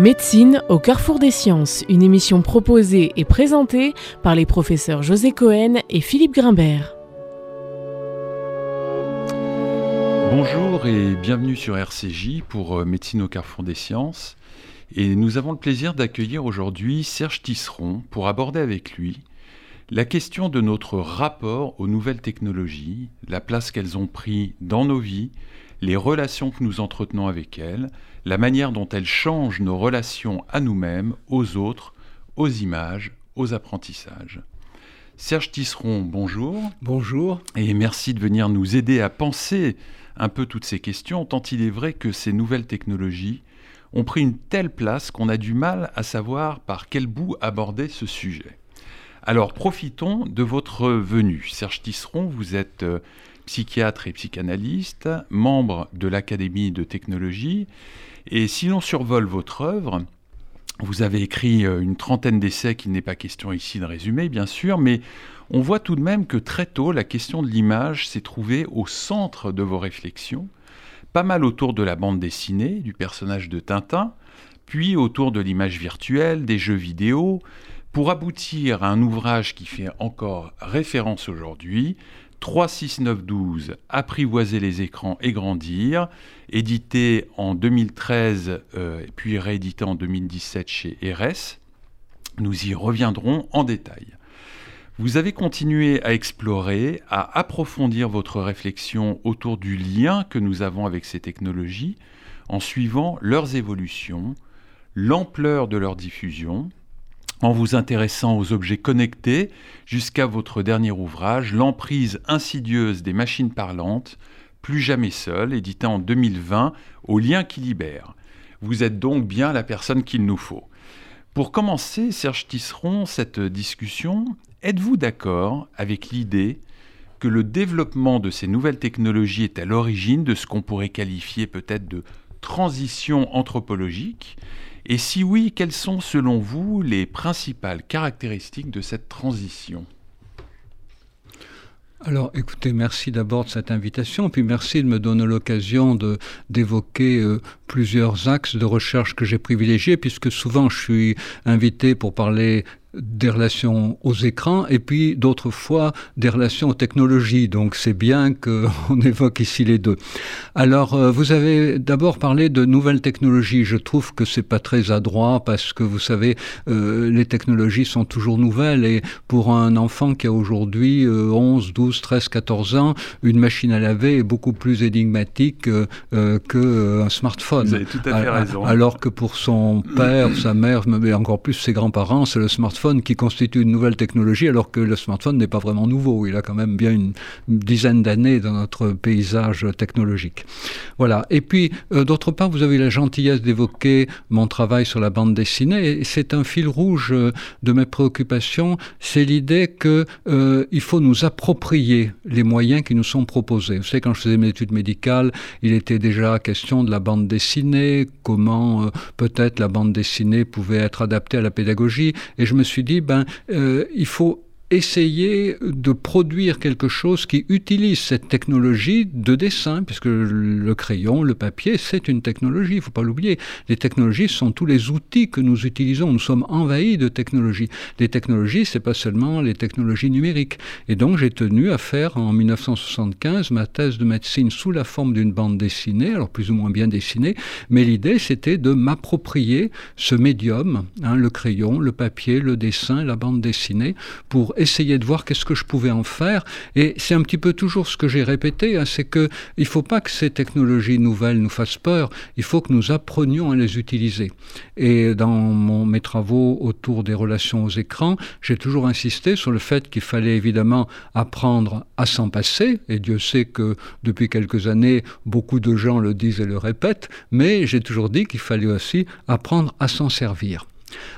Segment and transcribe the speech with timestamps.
[0.00, 3.92] Médecine au carrefour des sciences, une émission proposée et présentée
[4.22, 6.96] par les professeurs José Cohen et Philippe Grimbert.
[10.30, 14.38] Bonjour et bienvenue sur RCJ pour euh, Médecine au carrefour des sciences.
[14.96, 19.20] Et nous avons le plaisir d'accueillir aujourd'hui Serge Tisseron pour aborder avec lui
[19.90, 24.98] la question de notre rapport aux nouvelles technologies, la place qu'elles ont pris dans nos
[24.98, 25.30] vies,
[25.82, 27.90] les relations que nous entretenons avec elles,
[28.24, 31.94] la manière dont elles changent nos relations à nous-mêmes, aux autres,
[32.36, 34.40] aux images, aux apprentissages.
[35.16, 36.62] Serge Tisseron, bonjour.
[36.82, 37.40] Bonjour.
[37.56, 39.76] Et merci de venir nous aider à penser
[40.16, 43.42] un peu toutes ces questions, tant il est vrai que ces nouvelles technologies
[43.92, 47.88] ont pris une telle place qu'on a du mal à savoir par quel bout aborder
[47.88, 48.58] ce sujet.
[49.22, 51.46] Alors profitons de votre venue.
[51.50, 53.00] Serge Tisseron, vous êtes euh,
[53.46, 57.66] psychiatre et psychanalyste, membre de l'Académie de technologie.
[58.26, 60.04] Et si l'on survole votre œuvre,
[60.80, 64.46] vous avez écrit euh, une trentaine d'essais qu'il n'est pas question ici de résumer, bien
[64.46, 65.00] sûr, mais
[65.50, 68.86] on voit tout de même que très tôt, la question de l'image s'est trouvée au
[68.86, 70.48] centre de vos réflexions,
[71.12, 74.14] pas mal autour de la bande dessinée, du personnage de Tintin,
[74.64, 77.40] puis autour de l'image virtuelle, des jeux vidéo,
[77.92, 81.96] pour aboutir à un ouvrage qui fait encore référence aujourd'hui,
[82.40, 86.08] 36912 Apprivoiser les écrans et grandir,
[86.50, 91.58] édité en 2013 euh, puis réédité en 2017 chez RS.
[92.38, 94.06] Nous y reviendrons en détail.
[94.98, 100.84] Vous avez continué à explorer, à approfondir votre réflexion autour du lien que nous avons
[100.84, 101.96] avec ces technologies
[102.50, 104.34] en suivant leurs évolutions,
[104.94, 106.68] l'ampleur de leur diffusion,
[107.42, 109.50] en vous intéressant aux objets connectés
[109.86, 114.18] jusqu'à votre dernier ouvrage, L'emprise insidieuse des machines parlantes,
[114.62, 116.72] plus jamais seul, édité en 2020,
[117.04, 118.14] au lien qui libère.
[118.60, 120.64] Vous êtes donc bien la personne qu'il nous faut.
[121.32, 124.24] Pour commencer, Serge Tisseron, cette discussion,
[124.62, 126.60] êtes-vous d'accord avec l'idée
[127.20, 131.46] que le développement de ces nouvelles technologies est à l'origine de ce qu'on pourrait qualifier
[131.46, 132.02] peut-être de
[132.40, 134.36] transition anthropologique?
[134.90, 139.86] Et si oui, quelles sont selon vous les principales caractéristiques de cette transition?
[142.00, 145.96] Alors écoutez, merci d'abord de cette invitation, puis merci de me donner l'occasion
[146.48, 152.12] d'évoquer euh, plusieurs axes de recherche que j'ai privilégiés, puisque souvent je suis invité pour
[152.12, 152.64] parler
[152.94, 157.48] des relations aux écrans et puis d'autres fois des relations aux technologies.
[157.48, 159.96] Donc c'est bien qu'on évoque ici les deux.
[160.54, 163.64] Alors euh, vous avez d'abord parlé de nouvelles technologies.
[163.64, 166.36] Je trouve que c'est pas très adroit parce que vous savez
[166.68, 172.00] euh, les technologies sont toujours nouvelles et pour un enfant qui a aujourd'hui 11, 12,
[172.00, 177.66] 13, 14 ans, une machine à laver est beaucoup plus énigmatique euh, euh qu'un smartphone.
[177.68, 178.64] Vous avez tout à fait raison.
[178.64, 182.79] Alors que pour son père, sa mère, mais encore plus ses grands-parents, c'est le smartphone
[183.02, 186.26] qui constitue une nouvelle technologie, alors que le smartphone n'est pas vraiment nouveau.
[186.26, 187.12] Il a quand même bien une,
[187.48, 190.46] dizaine d'années dans notre paysage technologique.
[190.98, 191.26] Voilà.
[191.30, 195.34] Et puis, euh, d'autre part, vous avez la gentillesse d'évoquer mon travail sur la bande
[195.34, 196.02] dessinée.
[196.04, 197.32] C'est un fil rouge euh,
[197.62, 198.78] de mes préoccupations.
[198.98, 203.76] C'est l'idée qu'il euh, faut nous approprier les moyens qui nous sont proposés.
[203.76, 205.32] Vous savez, quand je faisais mes études médicales,
[205.62, 211.02] il était déjà question de la bande dessinée, comment peut-être la bande dessinée pouvait être
[211.02, 212.14] adaptée à la pédagogie.
[212.38, 217.44] Et je me suis dit, ben, euh, il faut essayer de produire quelque chose qui
[217.48, 222.82] utilise cette technologie de dessin, puisque le crayon, le papier, c'est une technologie, il ne
[222.82, 223.38] faut pas l'oublier.
[223.68, 227.68] Les technologies sont tous les outils que nous utilisons, nous sommes envahis de technologies.
[227.98, 230.58] Les technologies, c'est pas seulement les technologies numériques.
[230.88, 235.14] Et donc j'ai tenu à faire en 1975 ma thèse de médecine sous la forme
[235.14, 237.34] d'une bande dessinée, alors plus ou moins bien dessinée,
[237.70, 243.16] mais l'idée c'était de m'approprier ce médium, hein, le crayon, le papier, le dessin, la
[243.16, 243.94] bande dessinée,
[244.28, 246.44] pour essayer de voir qu'est-ce que je pouvais en faire.
[246.76, 249.82] Et c'est un petit peu toujours ce que j'ai répété, hein, c'est que il faut
[249.82, 252.10] pas que ces technologies nouvelles nous fassent peur.
[252.36, 254.30] Il faut que nous apprenions à les utiliser.
[254.76, 259.58] Et dans mon, mes travaux autour des relations aux écrans, j'ai toujours insisté sur le
[259.58, 262.80] fait qu'il fallait évidemment apprendre à s'en passer.
[262.88, 267.08] Et Dieu sait que depuis quelques années, beaucoup de gens le disent et le répètent.
[267.30, 270.69] Mais j'ai toujours dit qu'il fallait aussi apprendre à s'en servir.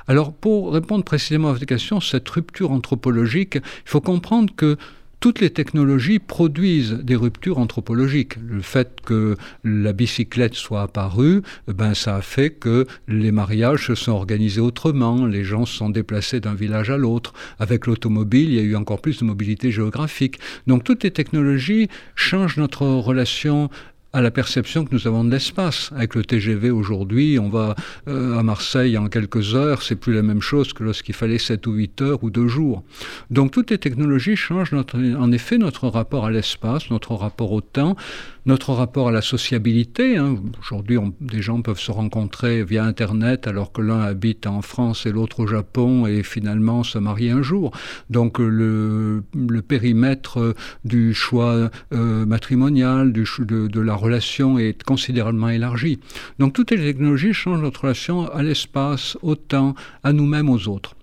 [0.08, 4.76] Alors, pour répondre précisément à votre question, cette rupture anthropologique, il faut comprendre que
[5.22, 8.34] toutes les technologies produisent des ruptures anthropologiques.
[8.44, 13.94] Le fait que la bicyclette soit apparue, ben ça a fait que les mariages se
[13.94, 17.34] sont organisés autrement, les gens se sont déplacés d'un village à l'autre.
[17.60, 20.40] Avec l'automobile, il y a eu encore plus de mobilité géographique.
[20.66, 23.70] Donc toutes les technologies changent notre relation
[24.12, 25.90] à la perception que nous avons de l'espace.
[25.94, 27.74] Avec le TGV aujourd'hui, on va
[28.08, 31.66] euh, à Marseille en quelques heures, c'est plus la même chose que lorsqu'il fallait 7
[31.66, 32.82] ou 8 heures ou 2 jours.
[33.30, 37.60] Donc toutes les technologies changent notre, en effet notre rapport à l'espace, notre rapport au
[37.60, 37.96] temps,
[38.46, 40.16] notre rapport à la sociabilité.
[40.16, 40.36] Hein.
[40.60, 45.12] Aujourd'hui, des gens peuvent se rencontrer via Internet alors que l'un habite en France et
[45.12, 47.72] l'autre au Japon et finalement se marier un jour.
[48.10, 50.54] Donc le, le périmètre
[50.84, 56.00] du choix euh, matrimonial, du, de, de la relation est considérablement élargi.
[56.38, 60.96] Donc toutes les technologies changent notre relation à l'espace, au temps, à nous-mêmes, aux autres.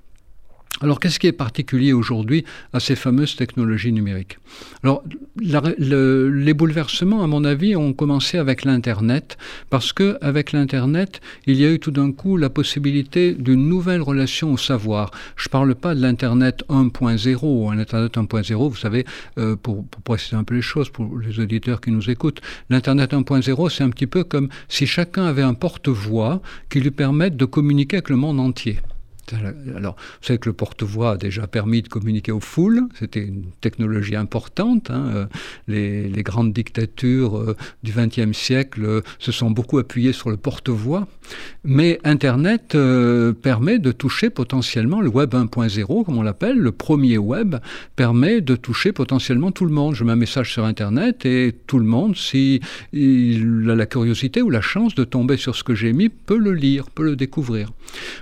[0.81, 4.37] Alors, qu'est-ce qui est particulier aujourd'hui à ces fameuses technologies numériques?
[4.81, 5.03] Alors,
[5.37, 9.37] les bouleversements, à mon avis, ont commencé avec l'Internet,
[9.69, 14.01] parce que avec l'Internet, il y a eu tout d'un coup la possibilité d'une nouvelle
[14.01, 15.11] relation au savoir.
[15.35, 17.75] Je ne parle pas de l'Internet 1.0.
[17.75, 19.05] L'Internet 1.0, vous savez,
[19.37, 23.11] euh, pour, pour préciser un peu les choses, pour les auditeurs qui nous écoutent, l'Internet
[23.11, 27.45] 1.0, c'est un petit peu comme si chacun avait un porte-voix qui lui permette de
[27.45, 28.79] communiquer avec le monde entier.
[29.33, 33.45] Alors, vous savez que le porte-voix a déjà permis de communiquer aux foules, c'était une
[33.61, 34.89] technologie importante.
[34.89, 35.11] Hein.
[35.15, 35.25] Euh,
[35.67, 41.07] les, grandes dictatures euh, du XXe siècle euh, se sont beaucoup appuyées sur le porte-voix,
[41.63, 42.77] mais Internet
[43.41, 47.55] permet de toucher potentiellement le Web 1.0, comme on l'appelle, le premier Web,
[47.95, 49.95] permet de toucher potentiellement tout le monde.
[49.95, 52.61] Je mets un message sur Internet et tout le monde, si
[52.93, 56.37] il a la curiosité ou la chance de tomber sur ce que j'ai mis, peut
[56.37, 57.71] le lire, peut le découvrir.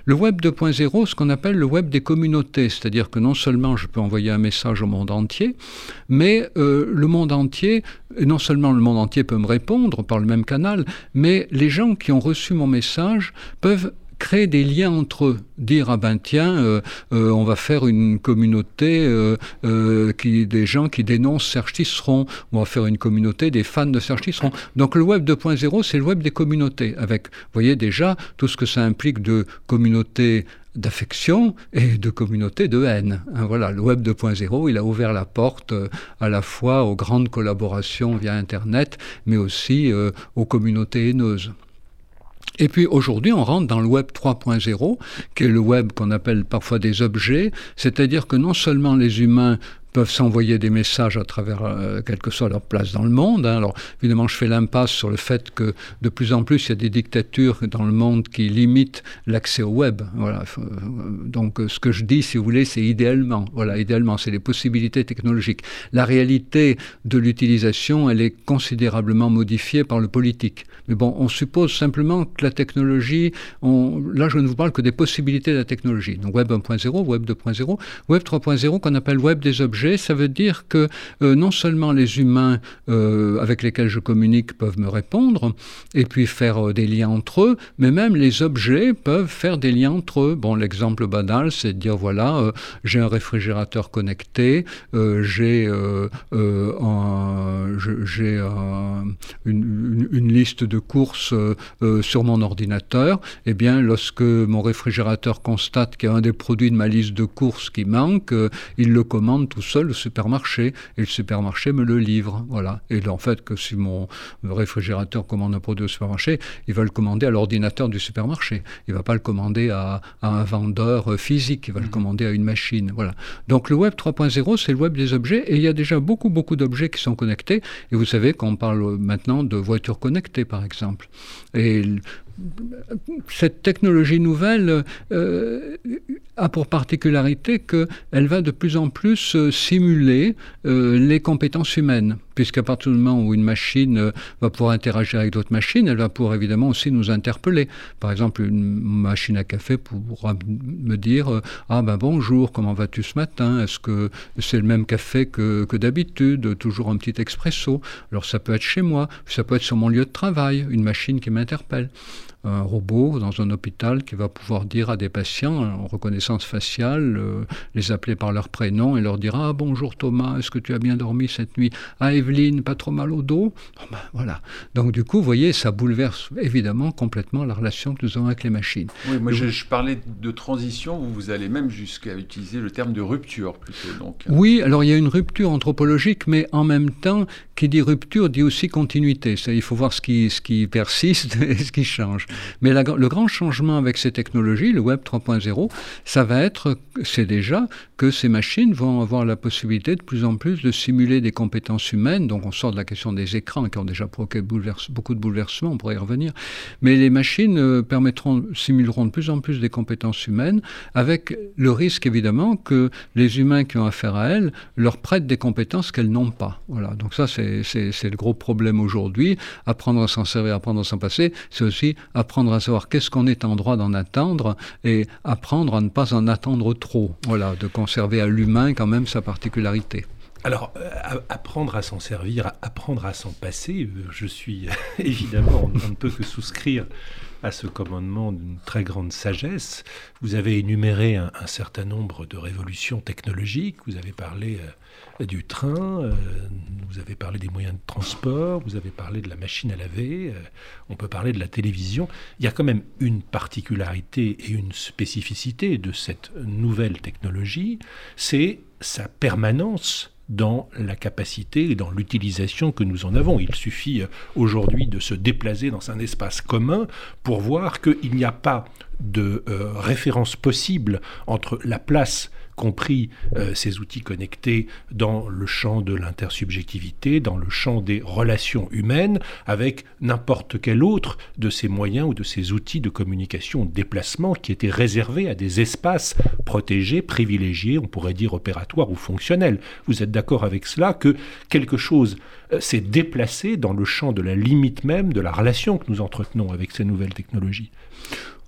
[0.06, 3.88] Le Web 2.0 ce qu'on appelle le web des communautés, c'est-à-dire que non seulement je
[3.88, 5.56] peux envoyer un message au monde entier,
[6.10, 7.84] mais euh, le monde entier,
[8.20, 11.96] non seulement le monde entier peut me répondre par le même canal, mais les gens
[11.96, 16.58] qui ont reçu mon message peuvent créer des liens entre eux, dire ah ben tiens,
[16.58, 16.82] euh,
[17.14, 19.08] euh, on va faire une communauté
[20.18, 24.00] qui des gens qui dénoncent Serge Tisseron, on va faire une communauté des fans de
[24.00, 24.52] Serge Tisseron.
[24.76, 28.58] Donc le web 2.0, c'est le web des communautés, avec, vous voyez déjà tout ce
[28.58, 30.46] que ça implique de communauté
[30.78, 33.24] d'affection et de communauté de haine.
[33.36, 35.74] Hein, voilà, le Web 2.0, il a ouvert la porte
[36.22, 39.92] à la fois aux grandes collaborations via Internet, mais aussi
[40.36, 41.52] aux communautés haineuses.
[42.60, 44.98] Et puis aujourd'hui, on rentre dans le Web 3.0,
[45.36, 49.60] qui est le web qu'on appelle parfois des objets, c'est-à-dire que non seulement les humains
[49.98, 53.48] peuvent s'envoyer des messages à travers euh, quelle que soit leur place dans le monde.
[53.48, 53.58] Hein.
[53.58, 55.74] Alors évidemment, je fais l'impasse sur le fait que
[56.04, 59.64] de plus en plus, il y a des dictatures dans le monde qui limitent l'accès
[59.64, 60.04] au web.
[60.14, 60.44] Voilà.
[60.60, 60.62] Euh,
[61.26, 63.46] donc ce que je dis, si vous voulez, c'est idéalement.
[63.54, 65.62] Voilà, idéalement, c'est les possibilités technologiques.
[65.94, 70.68] La réalité de l'utilisation, elle est considérablement modifiée par le politique.
[70.88, 73.32] Mais bon, on suppose simplement que la technologie,
[73.64, 76.18] là je ne vous parle que des possibilités de la technologie.
[76.18, 77.80] Donc Web 1.0, Web 2.0,
[78.10, 80.90] Web 3.0 qu'on appelle Web des objets ça veut dire que
[81.22, 85.54] euh, non seulement les humains euh, avec lesquels je communique peuvent me répondre
[85.94, 89.72] et puis faire euh, des liens entre eux, mais même les objets peuvent faire des
[89.72, 90.36] liens entre eux.
[90.36, 92.52] Bon, l'exemple banal, c'est de dire voilà,
[92.84, 95.70] j'ai un réfrigérateur connecté, j'ai
[99.46, 101.34] une, une, liste de courses
[102.02, 103.20] sur mon ordinateur.
[103.46, 107.14] Eh bien, lorsque mon réfrigérateur constate qu'il y a un des produits de ma liste
[107.14, 108.34] de courses qui manque,
[108.78, 112.46] il le commande tout seul au supermarché et le supermarché me le livre.
[112.50, 112.82] Voilà.
[112.90, 114.08] Et en fait, que si mon
[114.44, 118.64] réfrigérateur commande un produit au supermarché, il va le commander à l'ordinateur du supermarché.
[118.88, 121.90] Il ne va pas le commander à, un vendeur euh, physique, il va le mmh.
[121.90, 122.92] commander à une machine.
[122.94, 123.14] Voilà.
[123.48, 126.30] Donc le Web 3.0, c'est le web des objets et il y a déjà beaucoup,
[126.30, 127.62] beaucoup d'objets qui sont connectés.
[127.92, 131.10] Et vous savez qu'on parle maintenant de voitures connectées, par exemple.
[131.54, 131.84] Et
[133.30, 135.78] cette technologie nouvelle euh,
[136.36, 142.18] a pour particularité qu'elle va de plus en plus euh, simuler euh, les compétences humaines,
[142.38, 146.08] puisqu'à partir du moment où une machine va pouvoir interagir avec d'autres machines, elle va
[146.08, 147.68] pouvoir évidemment aussi nous interpeller.
[148.00, 153.14] Par exemple, une machine à café pourra me dire Ah ben bonjour, comment vas-tu ce
[153.16, 153.64] matin?
[153.64, 156.60] Est-ce que c'est le même café que, que d'habitude?
[156.60, 157.82] Toujours un petit expresso.
[158.12, 160.84] Alors ça peut être chez moi, ça peut être sur mon lieu de travail, une
[160.84, 161.90] machine qui m'interpelle
[162.44, 167.18] un robot dans un hôpital qui va pouvoir dire à des patients en reconnaissance faciale,
[167.18, 167.44] euh,
[167.76, 170.80] les appeler par leur prénom et leur dire Ah bonjour Thomas, est-ce que tu as
[170.80, 173.54] bien dormi cette nuit Ah Evelyne, pas trop mal au dos?
[173.92, 174.42] Ben, Voilà.
[174.76, 178.44] Donc du coup, vous voyez, ça bouleverse évidemment complètement la relation que nous avons avec
[178.44, 178.88] les machines.
[179.10, 183.54] Oui, moi je, parlais de transition, vous allez même jusqu'à utiliser le terme de rupture
[183.54, 183.98] plutôt.
[184.00, 184.24] Donc.
[184.30, 184.34] Euh.
[184.34, 187.26] Oui, alors il y a une rupture anthropologique, mais en même temps,
[187.56, 189.36] qui dit rupture dit aussi continuité.
[189.48, 192.27] Il faut voir ce qui, ce qui persiste et ce qui change.
[192.62, 195.72] Mais le grand changement avec ces technologies, le Web 3.0,
[196.06, 197.68] ça va être, c'est déjà
[197.98, 201.92] que ces machines vont avoir la possibilité de plus en plus de simuler des compétences
[201.92, 202.28] humaines.
[202.28, 205.72] Donc on sort de la question des écrans qui ont déjà provoqué beaucoup de bouleversements,
[205.72, 206.34] on pourrait y revenir.
[206.82, 210.62] Mais les machines euh, permettront, simuleront de plus en plus des compétences humaines,
[210.94, 215.38] avec le risque évidemment que les humains qui ont affaire à elles leur prêtent des
[215.38, 216.62] compétences qu'elles n'ont pas.
[216.68, 216.90] Voilà.
[216.96, 217.64] Donc ça, c'est
[218.10, 219.38] le gros problème aujourd'hui.
[219.66, 223.28] Apprendre à s'en servir, apprendre à s'en passer, c'est aussi apprendre à savoir qu'est-ce qu'on
[223.28, 227.16] est en droit d'en attendre et apprendre à ne pas en attendre trop.
[227.28, 230.06] Voilà, de conserver à l'humain quand même sa particularité.
[230.44, 234.68] Alors, euh, apprendre à s'en servir, apprendre à s'en passer, euh, je suis
[235.00, 236.86] évidemment, on ne peut que souscrire
[237.44, 239.84] à ce commandement d'une très grande sagesse.
[240.22, 244.60] Vous avez énuméré un, certain nombre de révolutions technologiques, vous avez parlé
[245.20, 246.12] euh, du train,
[246.90, 250.34] vous avez parlé des moyens de transport, vous avez parlé de la machine à laver,
[250.90, 252.08] on peut parler de la télévision.
[252.40, 257.80] Il y a quand même une particularité et une spécificité de cette nouvelle technologie,
[258.16, 263.40] c'est sa permanence dans la capacité et dans l'utilisation que nous en avons.
[263.40, 266.88] Il suffit euh, aujourd'hui de se déplacer dans un espace commun
[267.24, 268.66] pour voir qu'il n'y a pas
[269.00, 275.82] de euh, référence possible entre la place compris euh, ces outils connectés dans le champ
[275.82, 282.10] de l'intersubjectivité, dans le champ des relations humaines, avec n'importe quel autre de ces moyens
[282.10, 287.02] ou de ces outils de communication, de déplacement qui étaient réservés à des espaces protégés,
[287.02, 289.60] privilégiés, on pourrait dire opératoires ou fonctionnels.
[289.86, 291.16] Vous êtes d'accord avec cela que
[291.50, 292.18] quelque chose
[292.52, 296.02] euh, s'est déplacé dans le champ de la limite même de la relation que nous
[296.02, 297.70] entretenons avec ces nouvelles technologies?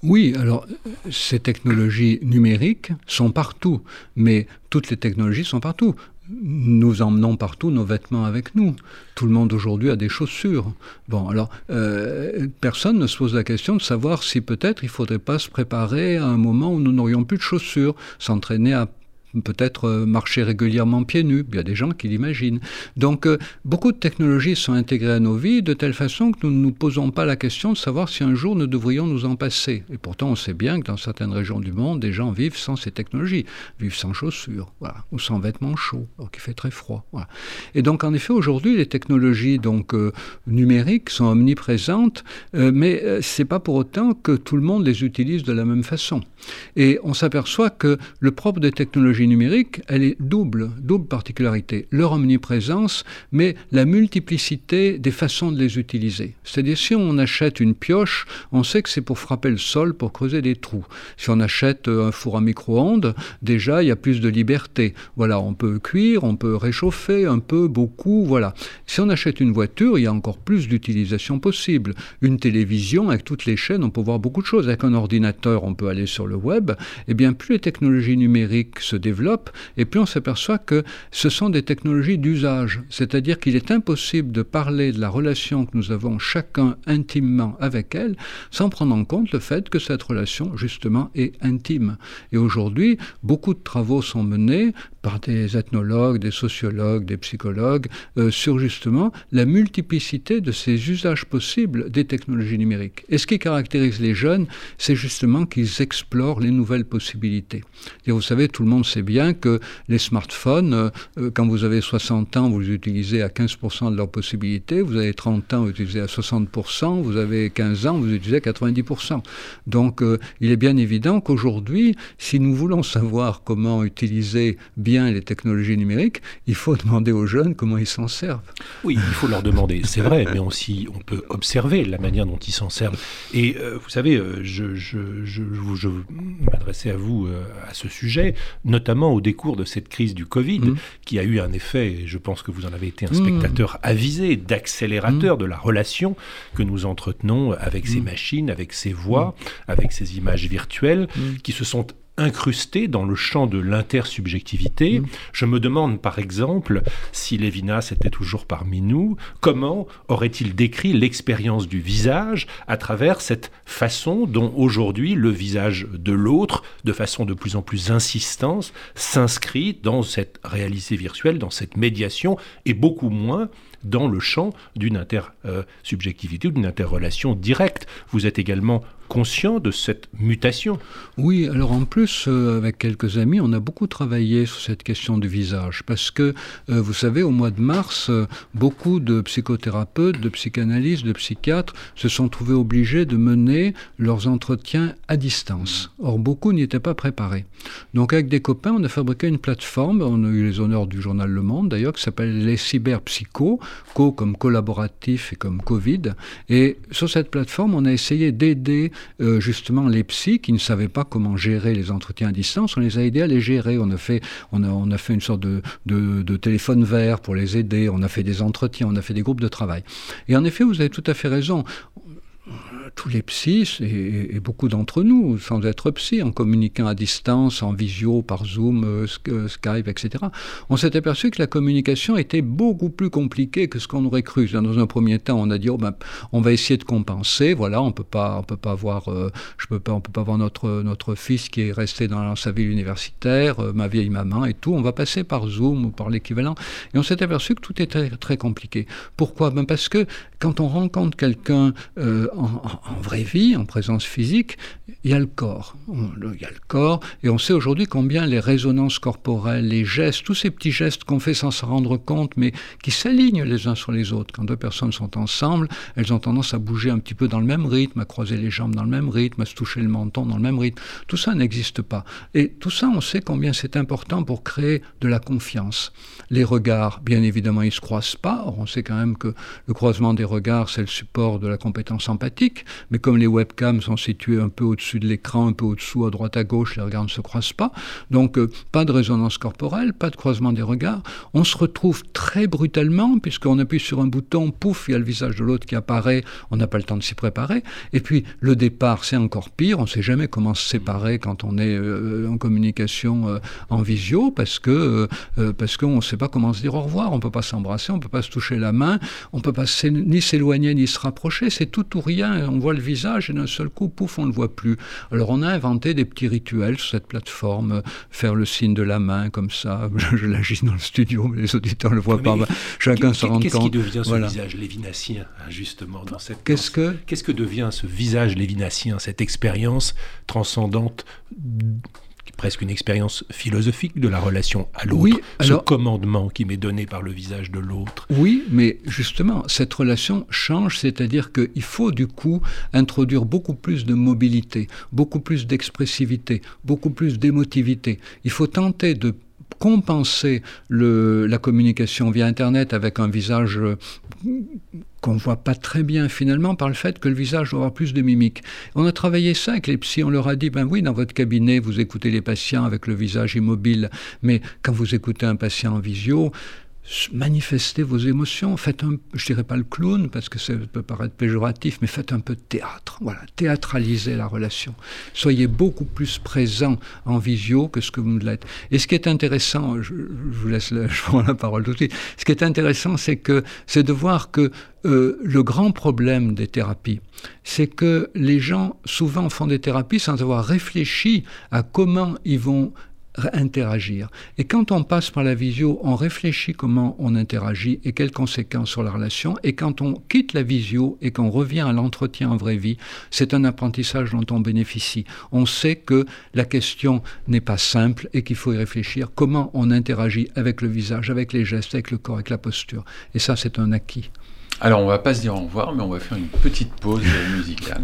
[0.04, 0.66] Oui, alors
[1.12, 3.82] ces technologies numériques sont partout,
[4.16, 5.96] mais toutes les technologies sont partout.
[6.30, 8.76] Nous emmenons partout nos vêtements avec nous.
[9.16, 10.72] Tout le monde aujourd'hui a des chaussures.
[11.08, 14.92] Bon, alors euh, personne ne se pose la question de savoir si peut-être il ne
[14.92, 18.88] faudrait pas se préparer à un moment où nous n'aurions plus de chaussures, s'entraîner à
[19.44, 21.46] peut-être euh, marcher régulièrement pieds nus.
[21.50, 22.60] Il y a des gens qui l'imaginent.
[22.98, 26.52] Donc, euh, beaucoup de technologies sont intégrées à nos vies de telle façon que nous
[26.52, 29.36] ne nous posons pas la question de savoir si un jour nous devrions nous en
[29.36, 29.84] passer.
[29.92, 32.76] Et pourtant, on sait bien que dans certaines régions du monde, des gens vivent sans
[32.76, 33.46] ces technologies,
[33.80, 34.72] vivent sans chaussures,
[35.12, 37.06] ou sans vêtements chauds, alors qu'il fait très froid.
[37.76, 40.12] Et donc, en effet, aujourd'hui, les technologies donc euh,
[40.48, 45.54] numériques sont omniprésentes, mais c'est pas pour autant que tout le monde les utilise de
[45.54, 46.22] la même façon.
[46.76, 51.88] Et on s'aperçoit que le propre des technologies numériques, elle est double, double particularité.
[51.92, 56.36] Leur omniprésence, mais la multiplicité des façons de les utiliser.
[56.44, 60.12] C'est-à-dire, si on achète une pioche, on sait que c'est pour frapper le sol, pour
[60.12, 60.86] creuser des trous.
[61.18, 64.94] Si on achète un four à micro-ondes, déjà, il y a plus de liberté.
[65.16, 68.54] Voilà, on peut cuire, on peut réchauffer un peu, beaucoup, voilà.
[68.86, 71.94] Si on achète une voiture, il y a encore plus d'utilisation possible.
[72.22, 74.68] Une télévision, avec toutes les chaînes, on peut voir beaucoup de choses.
[74.68, 76.72] Avec un ordinateur, on peut aller sur le web.
[77.08, 78.96] Eh bien, plus les technologies numériques se
[79.78, 84.42] et puis on s'aperçoit que ce sont des technologies d'usage, c'est-à-dire qu'il est impossible de
[84.42, 88.16] parler de la relation que nous avons chacun intimement avec elle
[88.52, 91.98] sans prendre en compte le fait que cette relation, justement, est intime.
[92.32, 97.88] Et aujourd'hui, beaucoup de travaux sont menés par des ethnologues, des sociologues, des psychologues,
[98.18, 103.06] euh, sur justement la multiplicité de ces usages possibles des technologies numériques.
[103.10, 107.64] Et ce qui caractérise les jeunes, c'est justement qu'ils explorent les nouvelles possibilités.
[108.08, 111.82] Vous savez, tout le monde sait bien que les smartphones, euh, euh, quand vous avez
[111.82, 115.70] 60 ans, vous les utilisez à 15% de leurs possibilités, vous avez 30 ans, vous
[115.70, 119.24] utilisez à 60%, vous avez 15 ans, vous utilisez à 90%.
[119.68, 120.02] Donc
[120.42, 126.22] il est bien évident qu'aujourd'hui, si nous voulons savoir comment utiliser bien les technologies numériques,
[126.48, 128.42] il faut demander aux jeunes comment ils s'en servent.
[128.84, 132.38] Oui, il faut leur demander, c'est vrai, mais aussi on peut observer la manière dont
[132.38, 133.00] ils s'en servent.
[133.34, 135.44] Et euh, vous savez, euh, je, je, je,
[135.76, 135.90] je
[136.52, 140.60] m'adressais à vous euh, à ce sujet, notamment au décours de cette crise du Covid,
[140.60, 140.76] mmh.
[141.06, 143.74] qui a eu un effet, et je pense que vous en avez été un spectateur
[143.76, 143.88] mmh.
[143.88, 145.40] avisé, d'accélérateur mmh.
[145.40, 146.16] de la relation
[146.56, 149.36] que nous entretenons avec ces machines, avec ces voix,
[149.68, 151.08] avec ces images virtuelles,
[151.44, 151.86] qui se sont
[152.20, 155.00] incrusté dans le champ de l'intersubjectivité.
[155.00, 155.08] Mm.
[155.34, 161.68] Je me demande par exemple si Lévinas était toujours parmi nous, comment aurait-il décrit l'expérience
[161.68, 167.34] du visage à travers cette façon dont aujourd'hui le visage de l'autre, de façon de
[167.34, 173.50] plus en plus insistante, s'inscrit dans cette réalité virtuelle, dans cette médiation, et beaucoup moins
[173.84, 177.88] dans le champ d'une intersubjectivité ou d'une interrelation directe.
[178.12, 180.80] Vous êtes également conscient de cette mutation.
[181.18, 185.18] Oui, alors en plus, euh, avec quelques amis, on a beaucoup travaillé sur cette question
[185.18, 186.34] du visage, parce que,
[186.70, 191.74] euh, vous savez, au mois de mars, euh, beaucoup de psychothérapeutes, de psychanalystes, de psychiatres
[191.96, 195.92] se sont trouvés obligés de mener leurs entretiens à distance.
[196.00, 197.46] Or, beaucoup n'y étaient pas préparés.
[197.94, 201.02] Donc, avec des copains, on a fabriqué une plateforme, on a eu les honneurs du
[201.02, 203.60] journal Le Monde d'ailleurs, qui s'appelle les cyberpsychos,
[203.96, 206.14] co comme collaboratif et comme Covid.
[206.48, 208.92] Et sur cette plateforme, on a essayé d'aider
[209.22, 212.78] euh, justement les psys qui ne savaient pas comment gérer les entretiens à distance.
[212.78, 213.78] On les a aidés à les gérer.
[213.78, 217.90] On a fait, on a, on a une sorte de téléphone vert pour les aider.
[217.90, 219.84] On a fait des entretiens, on a fait des groupes de travail.
[220.28, 221.64] Et en effet, vous avez tout à fait raison
[222.96, 227.74] tous les psys, et, beaucoup d'entre nous, sans être psy, en communiquant à distance, en
[227.74, 230.26] visio, par Zoom, euh, euh, Skype, etc.,
[230.70, 234.48] on s'est aperçu que la communication était beaucoup plus compliquée que ce qu'on aurait cru.
[234.48, 235.94] Dans un premier temps, on a dit, oh ben,
[236.32, 239.32] on va essayer de compenser, voilà, on peut pas, on peut pas voir, euh,
[240.38, 244.74] notre, notre fils qui est resté dans sa ville universitaire, ma vieille maman et tout,
[244.74, 246.56] on va passer par Zoom ou par l'équivalent.
[246.94, 248.88] Et on s'est aperçu que tout était très, compliqué.
[249.18, 249.50] Pourquoi?
[249.52, 250.06] Ben Parce que
[250.40, 254.58] quand on rencontre quelqu'un en vraie vie, en présence physique,
[255.04, 255.76] il y a le corps.
[255.88, 260.24] Il y a le corps, et on sait aujourd'hui combien les résonances corporelles, les gestes,
[260.24, 262.52] tous ces petits gestes qu'on fait sans s'en rendre compte, mais
[262.84, 264.34] qui s'alignent les uns sur les autres.
[264.34, 267.46] Quand deux personnes sont ensemble, elles ont tendance à bouger un petit peu dans le
[267.46, 270.26] même rythme, à croiser les jambes dans le même rythme, à se toucher le menton
[270.26, 270.82] dans le même rythme.
[271.08, 272.04] Tout ça n'existe pas.
[272.34, 275.94] Et tout ça, on sait combien c'est important pour créer de la confiance.
[276.30, 278.44] Les regards, bien évidemment, ils ne se croisent pas.
[278.46, 279.34] Or, on sait quand même que
[279.68, 282.66] le croisement des regards, c'est le support de la compétence empathique.
[282.92, 286.10] Mais comme les webcams sont situés un peu au-dessus de l'écran, un peu au-dessous, à
[286.10, 287.72] droite, à gauche, les regards ne se croisent pas.
[288.12, 291.04] Donc, euh, pas de résonance corporelle, pas de croisement des regards.
[291.34, 295.04] On se retrouve très brutalement, puisqu'on appuie sur un bouton, pouf, il y a le
[295.04, 297.64] visage de l'autre qui apparaît, on n'a pas le temps de s'y préparer.
[297.94, 301.44] Et puis, le départ, c'est encore pire, on ne sait jamais comment se séparer quand
[301.44, 305.08] on est euh, en communication euh, en visio, parce que
[305.58, 307.92] parce qu'on ne sait pas comment se dire au revoir, on ne peut pas s'embrasser,
[307.92, 309.00] on ne peut pas se toucher la main,
[309.34, 312.82] on ne peut pas ni s'éloigner ni se rapprocher, c'est tout ou rien, voit le
[312.82, 314.78] visage et d'un seul coup, pouf, on ne le voit plus.
[315.12, 319.00] Alors on a inventé des petits rituels sur cette plateforme, faire le signe de la
[319.00, 322.36] main comme ça, je, l'agis dans le studio, mais les auditeurs ne le voient pas,
[322.80, 323.44] chacun se rend compte.
[323.44, 326.44] Qu'est-ce qui devient ce visage lévinassien, justement, dans cette...
[326.44, 326.96] Qu'est-ce que...
[327.06, 329.96] Qu'est-ce que devient ce visage lévinassien, cette expérience
[330.28, 331.06] transcendante
[332.38, 336.86] presque une expérience philosophique de la relation à l'autre, oui, ce commandement qui m'est donné
[336.86, 338.08] par le visage de l'autre.
[338.10, 342.42] Oui, mais justement, cette relation change, c'est-à-dire qu'il faut du coup
[342.74, 348.00] introduire beaucoup plus de mobilité, beaucoup plus d'expressivité, beaucoup plus d'émotivité.
[348.24, 349.16] Il faut tenter de
[349.58, 353.60] compenser le, la communication via Internet avec un visage
[355.02, 357.74] qu'on ne voit pas très bien finalement par le fait que le visage doit avoir
[357.74, 358.44] plus de mimique.
[358.76, 361.14] On a travaillé ça avec les psys, on leur a dit, ben oui, dans votre
[361.14, 363.90] cabinet, vous écoutez les patients avec le visage immobile,
[364.22, 366.32] mais quand vous écoutez un patient en visio,
[367.14, 371.14] manifestez vos émotions, faites un, je dirais pas le clown parce que ça peut paraître
[371.14, 372.98] péjoratif, mais faites un peu de théâtre.
[373.02, 374.74] Voilà, théâtralisez la relation.
[375.14, 378.46] Soyez beaucoup plus présent en visio que ce que vous l'êtes.
[378.72, 381.78] Et ce qui est intéressant, je, vous laisse la, je prends la parole tout de
[381.78, 381.94] suite.
[382.18, 384.52] Ce qui est intéressant, c'est que c'est de voir que
[384.86, 387.02] euh, le grand problème des thérapies,
[387.44, 392.74] c'est que les gens souvent font des thérapies sans avoir réfléchi à comment ils vont
[393.34, 394.10] interagir.
[394.38, 398.70] Et quand on passe par la visio, on réfléchit comment on interagit et quelles conséquences
[398.70, 399.36] sur la relation.
[399.44, 402.78] Et quand on quitte la visio et qu'on revient à l'entretien en vraie vie,
[403.12, 405.06] c'est un apprentissage dont on bénéficie.
[405.32, 409.10] On sait que la question n'est pas simple et qu'il faut y réfléchir.
[409.14, 412.86] Comment on interagit avec le visage, avec les gestes, avec le corps, avec la posture.
[413.14, 414.10] Et ça, c'est un acquis.
[414.62, 417.04] Alors, on va pas se dire au revoir, mais on va faire une petite pause
[417.36, 417.84] musicale.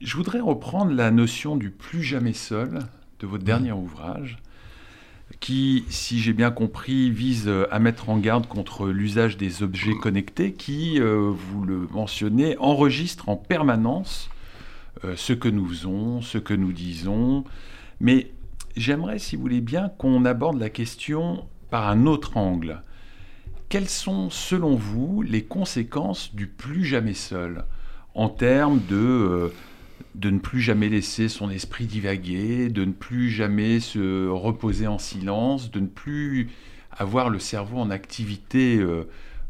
[0.00, 2.80] je voudrais reprendre la notion du plus jamais seul
[3.18, 4.38] de votre dernier ouvrage,
[5.40, 10.52] qui, si j'ai bien compris, vise à mettre en garde contre l'usage des objets connectés
[10.52, 14.30] qui, euh, vous le mentionnez, enregistrent en permanence
[15.04, 17.44] euh, ce que nous faisons, ce que nous disons.
[18.00, 18.32] Mais
[18.76, 22.82] j'aimerais, si vous voulez bien, qu'on aborde la question par un autre angle.
[23.68, 27.66] Quelles sont, selon vous, les conséquences du plus jamais seul
[28.14, 28.96] en termes de...
[28.96, 29.52] Euh,
[30.14, 34.98] de ne plus jamais laisser son esprit divaguer, de ne plus jamais se reposer en
[34.98, 36.50] silence, de ne plus
[36.90, 39.08] avoir le cerveau en activité euh,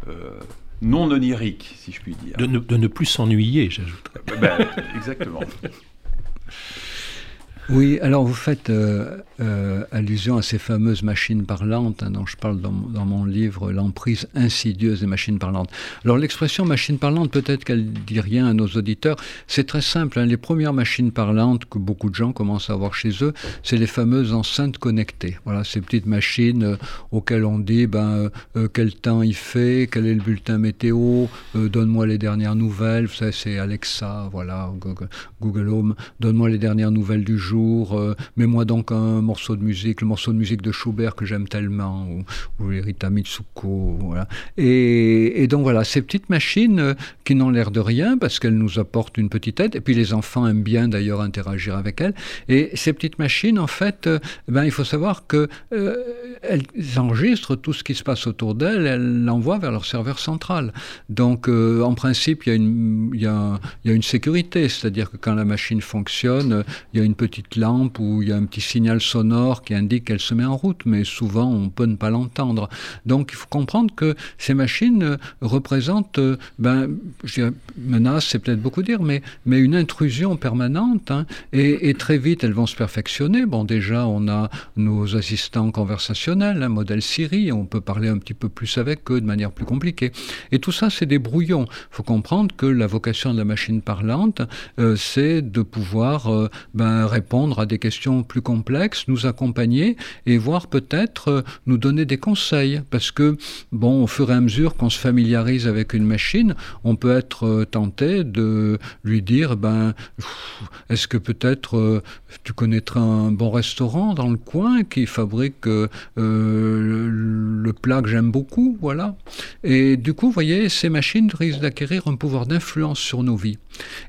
[0.09, 0.39] euh,
[0.83, 2.37] non onirique, si je puis dire.
[2.37, 4.21] De ne, de ne plus s'ennuyer, j'ajouterais.
[4.41, 5.41] Ben, exactement.
[7.73, 12.37] Oui, alors vous faites euh, euh, allusion à ces fameuses machines parlantes hein, dont je
[12.37, 15.71] parle dans, mon livre L'emprise insidieuse des machines parlantes.
[16.05, 19.15] Alors l'expression machine parlante, peut-être qu'elle dit rien à nos auditeurs,
[19.47, 20.19] c'est très simple.
[20.19, 23.77] Hein, les premières machines parlantes que beaucoup de gens commencent à avoir chez eux, c'est
[23.77, 25.37] les fameuses enceintes connectées.
[25.45, 26.77] Voilà, ces petites machines euh,
[27.13, 28.31] auxquelles on dit ben,
[28.75, 33.07] quel temps il fait, quel est le bulletin météo, donne-moi les dernières nouvelles.
[33.07, 34.73] Vous savez, c'est Alexa, voilà,
[35.41, 37.60] Google Home, donne-moi les dernières nouvelles du jour
[37.93, 41.49] euh, mets-moi donc un morceau de musique, le morceau de musique de Schubert que j'aime
[41.49, 42.25] tellement, ou,
[42.63, 44.29] ou Rita Mitsuko, voilà.
[44.57, 46.95] Et, donc voilà, ces petites machines euh,
[47.25, 50.13] qui n'ont l'air de rien parce qu'elles nous apportent une petite aide, et puis les
[50.13, 52.15] enfants aiment bien d'ailleurs interagir avec elles.
[52.49, 54.19] Et ces petites machines, en fait, euh,
[54.49, 56.63] ben, il faut savoir que elles
[56.97, 60.73] enregistrent tout ce qui se passe autour d'elles, elles l'envoient vers leur serveur central.
[61.09, 62.53] Donc, en principe, il
[63.15, 63.29] y, y
[63.85, 67.49] y a une sécurité, c'est-à-dire que quand la machine fonctionne, il y a une petite
[67.57, 70.57] lampe ou il y a un petit signal sonore qui indique qu'elle se met en
[70.57, 72.69] route, mais souvent on peut ne pas l'entendre.
[73.07, 76.21] Donc, il faut comprendre que ces machines représentent,
[76.59, 76.89] ben,
[77.25, 82.19] je dirais, menace, c'est peut-être beaucoup dire, mais, mais une intrusion permanente, hein, et, très
[82.19, 83.47] vite elles vont se perfectionner.
[83.47, 88.35] Bon, déjà, on a nos assistants conversationnels, un modèle Siri, on peut parler un petit
[88.35, 90.13] peu plus avec eux de manière plus compliquée.
[90.53, 91.67] Et tout ça, c'est des brouillons.
[91.69, 94.43] Il faut comprendre que la vocation de la machine parlante,
[94.79, 100.37] euh, c'est de pouvoir euh, ben, répondre à des questions plus complexes, nous accompagner et
[100.37, 102.83] voir peut-être euh, nous donner des conseils.
[102.91, 103.37] Parce que,
[103.71, 107.47] bon, au fur et à mesure qu'on se familiarise avec une machine, on peut être
[107.47, 109.95] euh, tenté de lui dire, ben,
[110.91, 112.03] est-ce que peut-être euh,
[112.43, 118.77] tu connaîtras un bon restaurant dans le coin qui fabrique le plat que j'aime beaucoup,
[118.81, 119.15] voilà.
[119.63, 123.59] Et du coup, vous voyez, ces machines risquent d'acquérir un pouvoir d'influence sur nos vies.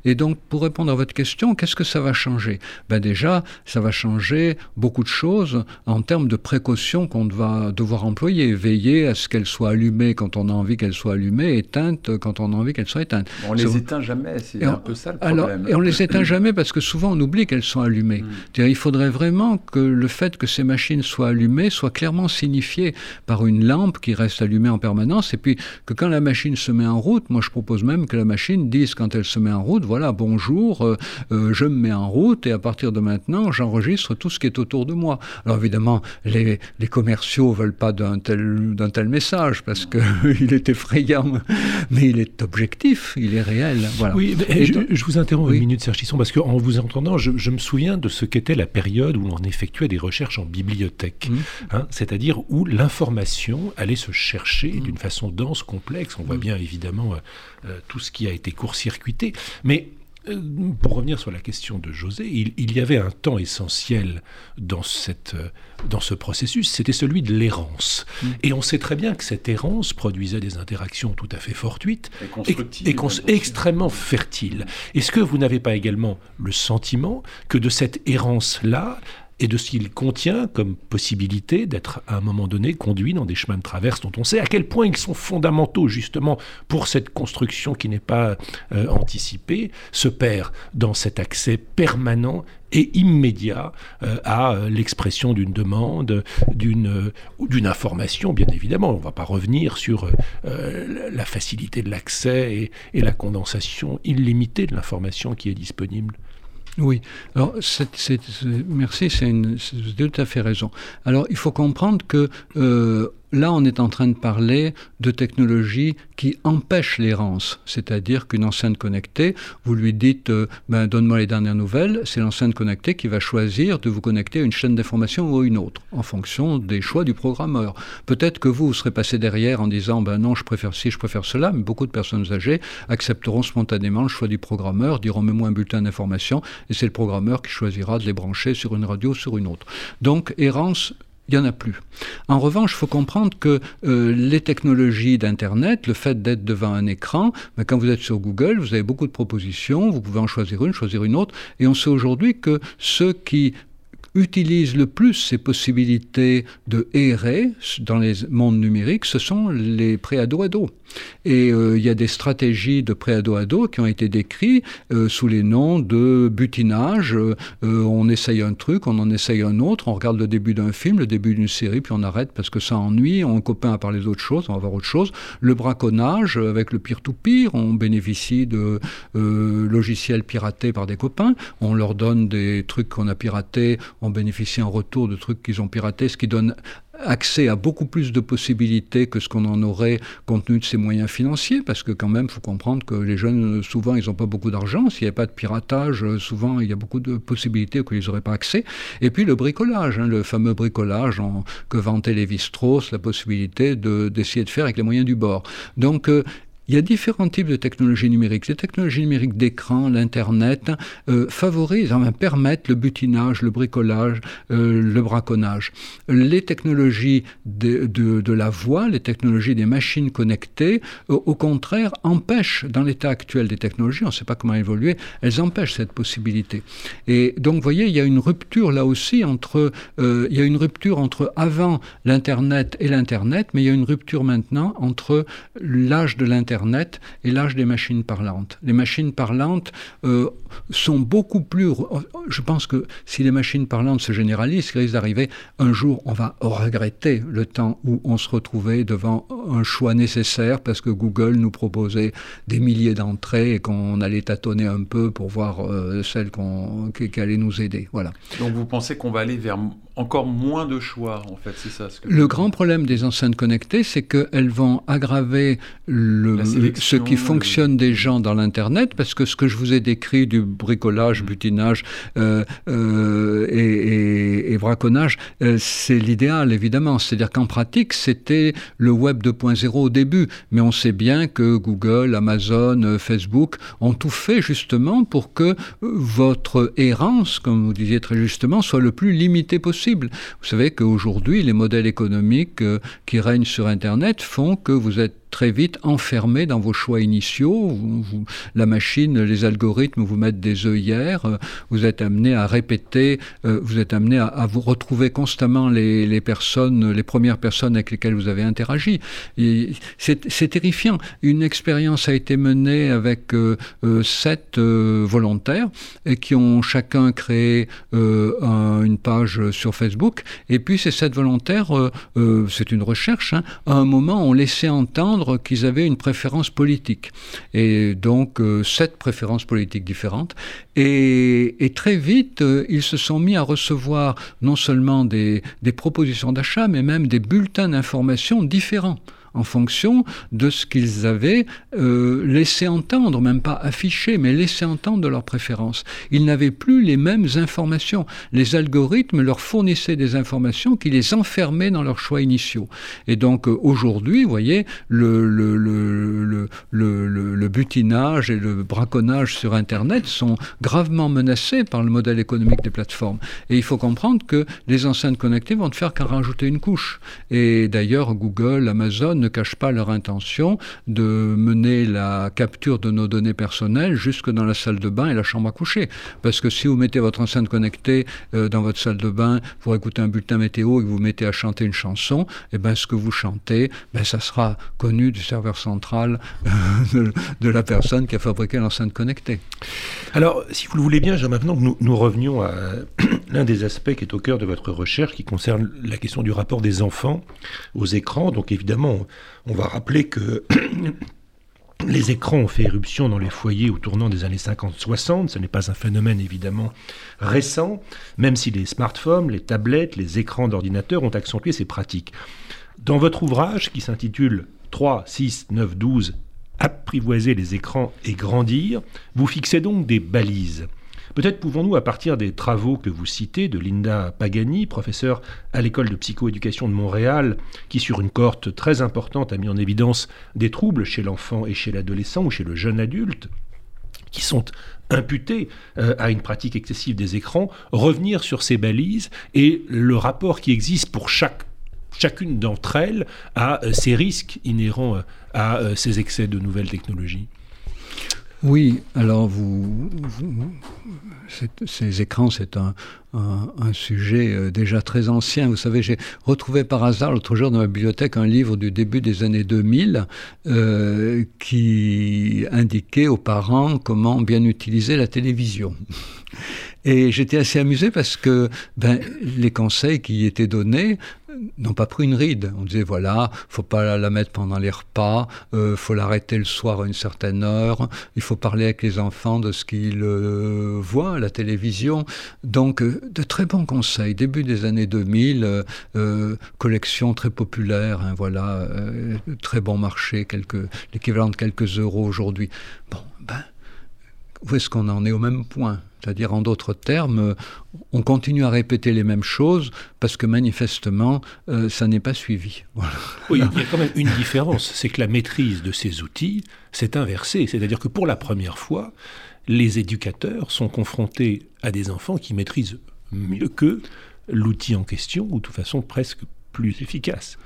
[0.05, 2.59] Et donc, pour répondre à votre question, qu'est-ce que ça va changer?
[2.89, 8.05] Ben déjà, ça va changer beaucoup de choses en termes de précautions qu'on va devoir
[8.05, 8.53] employer.
[8.53, 12.39] Veiller à ce qu'elles soient allumées quand on a envie qu'elles soient allumées, éteintes quand
[12.39, 13.29] on a envie qu'elles soient éteintes.
[13.49, 15.39] On les éteint jamais, c'est un peu ça le problème.
[15.39, 18.23] Alors, et on les éteint jamais parce que souvent on oublie qu'elles sont allumées.
[18.57, 18.67] Mm.
[18.71, 22.95] Il faudrait vraiment que le fait que ces machines soient allumées soit clairement signifié
[23.25, 26.71] par une lampe qui reste allumée en permanence et puis que quand la machine se
[26.71, 29.51] met en route, moi je propose même que la machine dise quand elle se met
[29.51, 30.97] en route, voilà, bonjour, euh,
[31.31, 34.47] euh, je me mets en route et à partir de maintenant, j'enregistre tout ce qui
[34.47, 35.19] est autour de moi.
[35.45, 40.69] Alors évidemment, les, les commerciaux veulent pas d'un tel, d'un tel message parce qu'il est
[40.69, 41.33] effrayant,
[41.89, 43.79] mais il est objectif, il est réel.
[43.97, 44.15] Voilà.
[44.15, 47.97] Oui, je, vous interromps une minute, Serge Tisson, parce qu'en vous entendant, je, me souviens
[47.97, 51.35] de ce qu'était la période où on effectuait des recherches en bibliothèque, mmh.
[51.71, 54.79] hein, c'est-à-dire où l'information allait se chercher mmh.
[54.81, 56.17] d'une façon dense, complexe.
[56.19, 56.39] On voit mmh.
[56.39, 57.17] bien évidemment euh,
[57.65, 59.33] euh, tout ce qui a été court-circuité,
[59.63, 59.89] mais
[60.81, 64.21] pour revenir sur la question de José, il, y avait un temps essentiel
[64.57, 65.49] dans, cette, euh,
[65.89, 68.05] dans ce processus, c'était celui de l'errance.
[68.21, 68.27] Mm.
[68.43, 72.11] Et on sait très bien que cette errance produisait des interactions tout à fait fortuites
[72.47, 72.55] et,
[72.85, 72.95] et,
[73.27, 74.67] extrêmement fertiles.
[74.93, 79.01] Est-ce que vous n'avez pas également le sentiment que de cette errance-là
[79.41, 83.33] et de ce qu'il contient comme possibilité d'être à un moment donné conduit dans des
[83.33, 87.09] chemins de traverse dont on sait à quel point ils sont fondamentaux justement pour cette
[87.09, 88.37] construction qui n'est pas
[88.71, 93.73] euh, anticipée, se perd dans cet accès permanent et immédiat
[94.03, 96.23] euh, à euh, l'expression d'une demande,
[96.53, 97.01] d'une
[97.65, 98.91] information, bien évidemment.
[98.91, 100.09] On ne va pas revenir sur
[100.43, 106.15] la facilité de l'accès et la condensation illimitée de l'information qui est disponible.
[106.77, 107.01] Oui,
[107.35, 107.53] alors
[108.67, 109.27] merci, c'est
[109.97, 110.71] tout à fait raison.
[111.05, 115.95] Alors il faut comprendre que euh, Là, on est en train de parler de technologies
[116.17, 121.55] qui empêchent l'errance, c'est-à-dire qu'une enceinte connectée, vous lui dites euh, ben, donne-moi les dernières
[121.55, 125.39] nouvelles, c'est l'enceinte connectée qui va choisir de vous connecter à une chaîne d'information ou
[125.39, 127.73] à une autre, en fonction des choix du programmeur.
[128.05, 130.99] Peut-être que vous, vous serez passé derrière en disant ben non, je préfère ci, je
[130.99, 135.47] préfère cela, mais beaucoup de personnes âgées accepteront spontanément le choix du programmeur, diront mets-moi
[135.47, 139.11] un bulletin d'information, et c'est le programmeur qui choisira de les brancher sur une radio
[139.11, 139.65] ou sur une autre.
[140.01, 140.93] Donc, errance
[141.31, 141.75] il n'y en a plus.
[142.27, 146.85] En revanche, il faut comprendre que euh, les technologies d'Internet, le fait d'être devant un
[146.87, 150.27] écran, ben, quand vous êtes sur Google, vous avez beaucoup de propositions, vous pouvez en
[150.27, 153.53] choisir une, choisir une autre, et on sait aujourd'hui que ceux qui
[154.15, 160.69] utilisent le plus ces possibilités de errer dans les mondes numériques, ce sont les préado-ados.
[161.25, 165.27] Et euh, il y a des stratégies de préado-ado qui ont été décrites euh, sous
[165.27, 167.15] les noms de butinage.
[167.15, 170.71] Euh, on essaye un truc, on en essaye un autre, on regarde le début d'un
[170.71, 173.77] film, le début d'une série, puis on arrête parce que ça ennuie, on copain à
[173.77, 175.11] parler d'autre chose, on va voir autre chose.
[175.39, 178.79] Le braconnage avec le pire-to-pire, on bénéficie de
[179.13, 184.61] logiciels piratés par des copains, on leur donne des trucs qu'on a piratés, on bénéficie
[184.61, 186.55] en retour de trucs qu'ils ont piratés, ce qui donne
[187.03, 190.77] accès à beaucoup plus de possibilités que ce qu'on en aurait compte tenu de ses
[190.77, 194.13] moyens financiers, parce que quand même, il faut comprendre que les jeunes, souvent, ils n'ont
[194.13, 194.89] pas beaucoup d'argent.
[194.89, 198.07] S'il n'y a pas de piratage, souvent, il y a beaucoup de possibilités auxquelles ils
[198.07, 198.63] n'auraient pas accès.
[199.01, 204.43] Et puis le bricolage, hein, le fameux bricolage en, que vantait Lévi-Strauss, la possibilité d'essayer
[204.43, 205.43] de, faire avec les moyens du bord.
[205.77, 206.23] Donc, euh,
[206.71, 208.47] il y a différents types de technologies numériques.
[208.47, 210.71] Les technologies numériques d'écran, l'Internet,
[211.09, 215.73] euh, favorisent, enfin, permettent le butinage, le bricolage, euh, le braconnage.
[216.07, 222.83] Les technologies de, la voix, les technologies des machines connectées, euh, au contraire, empêchent, dans
[222.83, 226.63] l'état actuel des technologies, on ne sait pas comment évoluer, elles empêchent cette possibilité.
[227.05, 230.45] Et donc, vous voyez, il y a une rupture là aussi entre, il y a
[230.45, 235.25] une rupture entre avant l'Internet et l'Internet, mais il y a une rupture maintenant entre
[235.59, 236.60] l'âge de l'Internet
[237.23, 238.57] et l'âge des machines parlantes.
[238.63, 239.71] Les machines parlantes
[240.03, 240.29] euh,
[240.69, 241.69] sont beaucoup plus...
[242.29, 246.35] Je pense que si les machines parlantes se généralisent, risque d'arriver un jour, on va
[246.41, 251.51] regretter le temps où on se retrouvait devant un choix nécessaire parce que Google nous
[251.51, 252.11] proposait
[252.47, 257.37] des milliers d'entrées et qu'on allait tâtonner un peu pour voir euh, celle qui, allait
[257.37, 257.89] nous aider.
[257.91, 258.11] Voilà.
[258.39, 259.57] Donc vous pensez qu'on va aller vers
[259.95, 263.35] encore moins de choix, en fait, c'est ça ce que Le grand problème des enceintes
[263.35, 266.43] connectées, c'est qu'elles vont aggraver le,
[266.75, 270.27] ce qui fonctionne des gens dans l'Internet, parce que ce que je vous ai décrit
[270.27, 271.25] du bricolage, mm.
[271.25, 271.83] butinage
[272.17, 276.97] euh, euh, et, et, braconnage, euh, c'est l'idéal, évidemment.
[276.97, 282.15] C'est-à-dire qu'en pratique, c'était le Web 2.0 au début, mais on sait bien que Google,
[282.15, 288.61] Amazon, Facebook ont tout fait justement pour que votre errance, comme vous disiez très justement,
[288.61, 289.80] soit le plus limitée possible.
[289.89, 295.20] Vous savez qu'aujourd'hui, les modèles économiques euh, qui règnent sur Internet font que vous êtes
[295.31, 297.77] très vite enfermé dans vos choix initiaux.
[298.53, 301.25] la machine, les algorithmes vous mettent des œillères.
[301.25, 301.37] Euh,
[301.69, 306.91] vous êtes amené à répéter, euh, vous êtes amené à, vous retrouver constamment les, personnes,
[306.91, 308.99] les premières personnes avec lesquelles vous avez interagi.
[309.97, 310.97] C'est terrifiant.
[311.21, 313.57] Une expérience a été menée avec euh,
[314.03, 315.69] sept volontaires
[316.05, 320.23] et qui ont chacun créé une page sur Facebook.
[320.49, 321.71] Et puis ces sept volontaires,
[322.49, 327.11] c'est une recherche, hein, à un moment ont laissé entendre qu'ils avaient une préférence politique.
[327.53, 330.35] Et donc, euh, sept préférences politiques différentes.
[330.75, 335.41] Et, très vite, euh, ils se sont mis à recevoir non seulement des
[335.75, 338.99] propositions d'achat, mais même des bulletins d'information différents
[339.33, 341.45] en fonction de ce qu'ils avaient
[341.77, 345.83] euh, laissé entendre, même pas affiché, mais laissé entendre de leurs préférences.
[346.11, 348.05] Ils n'avaient plus les mêmes informations.
[348.31, 352.67] Les algorithmes leur fournissaient des informations qui les enfermaient dans leurs choix initiaux.
[353.07, 356.47] Et donc euh, aujourd'hui, vous voyez, le, le,
[357.47, 363.17] butinage et le braconnage sur Internet sont gravement menacés par le modèle économique des plateformes.
[363.49, 366.99] Et il faut comprendre que les enceintes connectées vont ne faire qu'en rajouter une couche.
[367.29, 370.57] Et d'ailleurs, Google, Amazon, ne cachent pas leur intention
[370.87, 371.03] de
[371.37, 375.23] mener la capture de nos données personnelles jusque dans la salle de bain et la
[375.23, 375.89] chambre à coucher.
[376.21, 379.75] Parce que si vous mettez votre enceinte connectée euh, dans votre salle de bain pour
[379.75, 382.75] écouter un bulletin météo et que vous mettez à chanter une chanson, et eh ben,
[382.75, 386.19] ce que vous chantez, ben, ça sera connu du serveur central
[386.95, 389.39] euh, de, la personne qui a fabriqué l'enceinte connectée.
[390.13, 392.51] Alors, si vous le voulez bien, maintenant que nous, nous revenions à
[393.31, 396.31] l'un des aspects qui est au cœur de votre recherche, qui concerne la question du
[396.31, 397.21] rapport des enfants
[397.75, 398.31] aux écrans.
[398.31, 399.07] Donc évidemment,
[399.47, 400.43] on va rappeler que
[401.87, 405.29] les écrans ont fait éruption dans les foyers au tournant des années 50-60.
[405.29, 406.73] Ce n'est pas un phénomène évidemment
[407.19, 407.81] récent,
[408.17, 412.13] même si les smartphones, les tablettes, les écrans d'ordinateur ont accentué ces pratiques.
[412.79, 416.15] Dans votre ouvrage qui s'intitule 3, 6, 9, 12,
[416.63, 418.83] Apprivoiser les écrans et grandir,
[419.15, 420.67] vous fixez donc des balises.
[421.13, 425.21] Peut-être pouvons-nous, à partir des travaux que vous citez de Linda Pagani, professeure
[425.51, 427.37] à l'école de psychoéducation de Montréal,
[427.69, 431.53] qui sur une cohorte très importante a mis en évidence des troubles chez l'enfant et
[431.53, 433.27] chez l'adolescent ou chez le jeune adulte,
[434.11, 434.45] qui sont
[434.89, 440.41] imputés euh, à une pratique excessive des écrans, revenir sur ces balises et le rapport
[440.41, 445.01] qui existe pour chacune d'entre elles à euh, ces risques inhérents euh,
[445.33, 447.27] à ces excès de nouvelles technologies
[448.43, 449.89] oui, alors vous,
[451.65, 452.73] ces écrans, c'est un,
[453.73, 455.47] sujet euh, déjà très ancien.
[455.47, 459.01] Vous savez, j'ai retrouvé par hasard l'autre jour dans ma bibliothèque un livre du début
[459.01, 460.07] des années 2000
[460.47, 465.75] euh, qui indiquait aux parents comment bien utiliser la télévision.
[466.83, 470.97] Et j'étais assez amusé parce que ben, les conseils qui y étaient donnés
[471.57, 472.51] n'ont pas pris une ride.
[472.57, 476.81] On disait voilà, faut pas la mettre pendant les repas, euh, faut l'arrêter le soir
[476.81, 481.15] à une certaine heure, il faut parler avec les enfants de ce qu'ils euh, voient
[481.15, 482.05] à la télévision.
[482.43, 484.15] Donc euh, de très bons conseils.
[484.15, 485.63] Début des années 2000,
[485.95, 488.67] euh, collection très populaire, hein, voilà,
[489.41, 490.27] très bon marché,
[490.93, 492.49] l'équivalent de quelques euros aujourd'hui.
[492.89, 493.43] Bon, ben
[494.43, 497.35] où est-ce qu'on en est au même point c'est-à-dire, en d'autres termes,
[497.91, 502.63] on continue à répéter les mêmes choses parce que manifestement, euh, ça n'est pas suivi.
[503.29, 506.97] Il y a quand même une différence, c'est que la maîtrise de ces outils s'est
[506.97, 507.45] inversée.
[507.45, 508.93] C'est-à-dire que pour la première fois,
[509.47, 512.79] les éducateurs sont confrontés à des enfants qui maîtrisent
[513.11, 513.81] mieux que
[514.27, 517.37] l'outil en question, ou de toute façon presque plus efficace.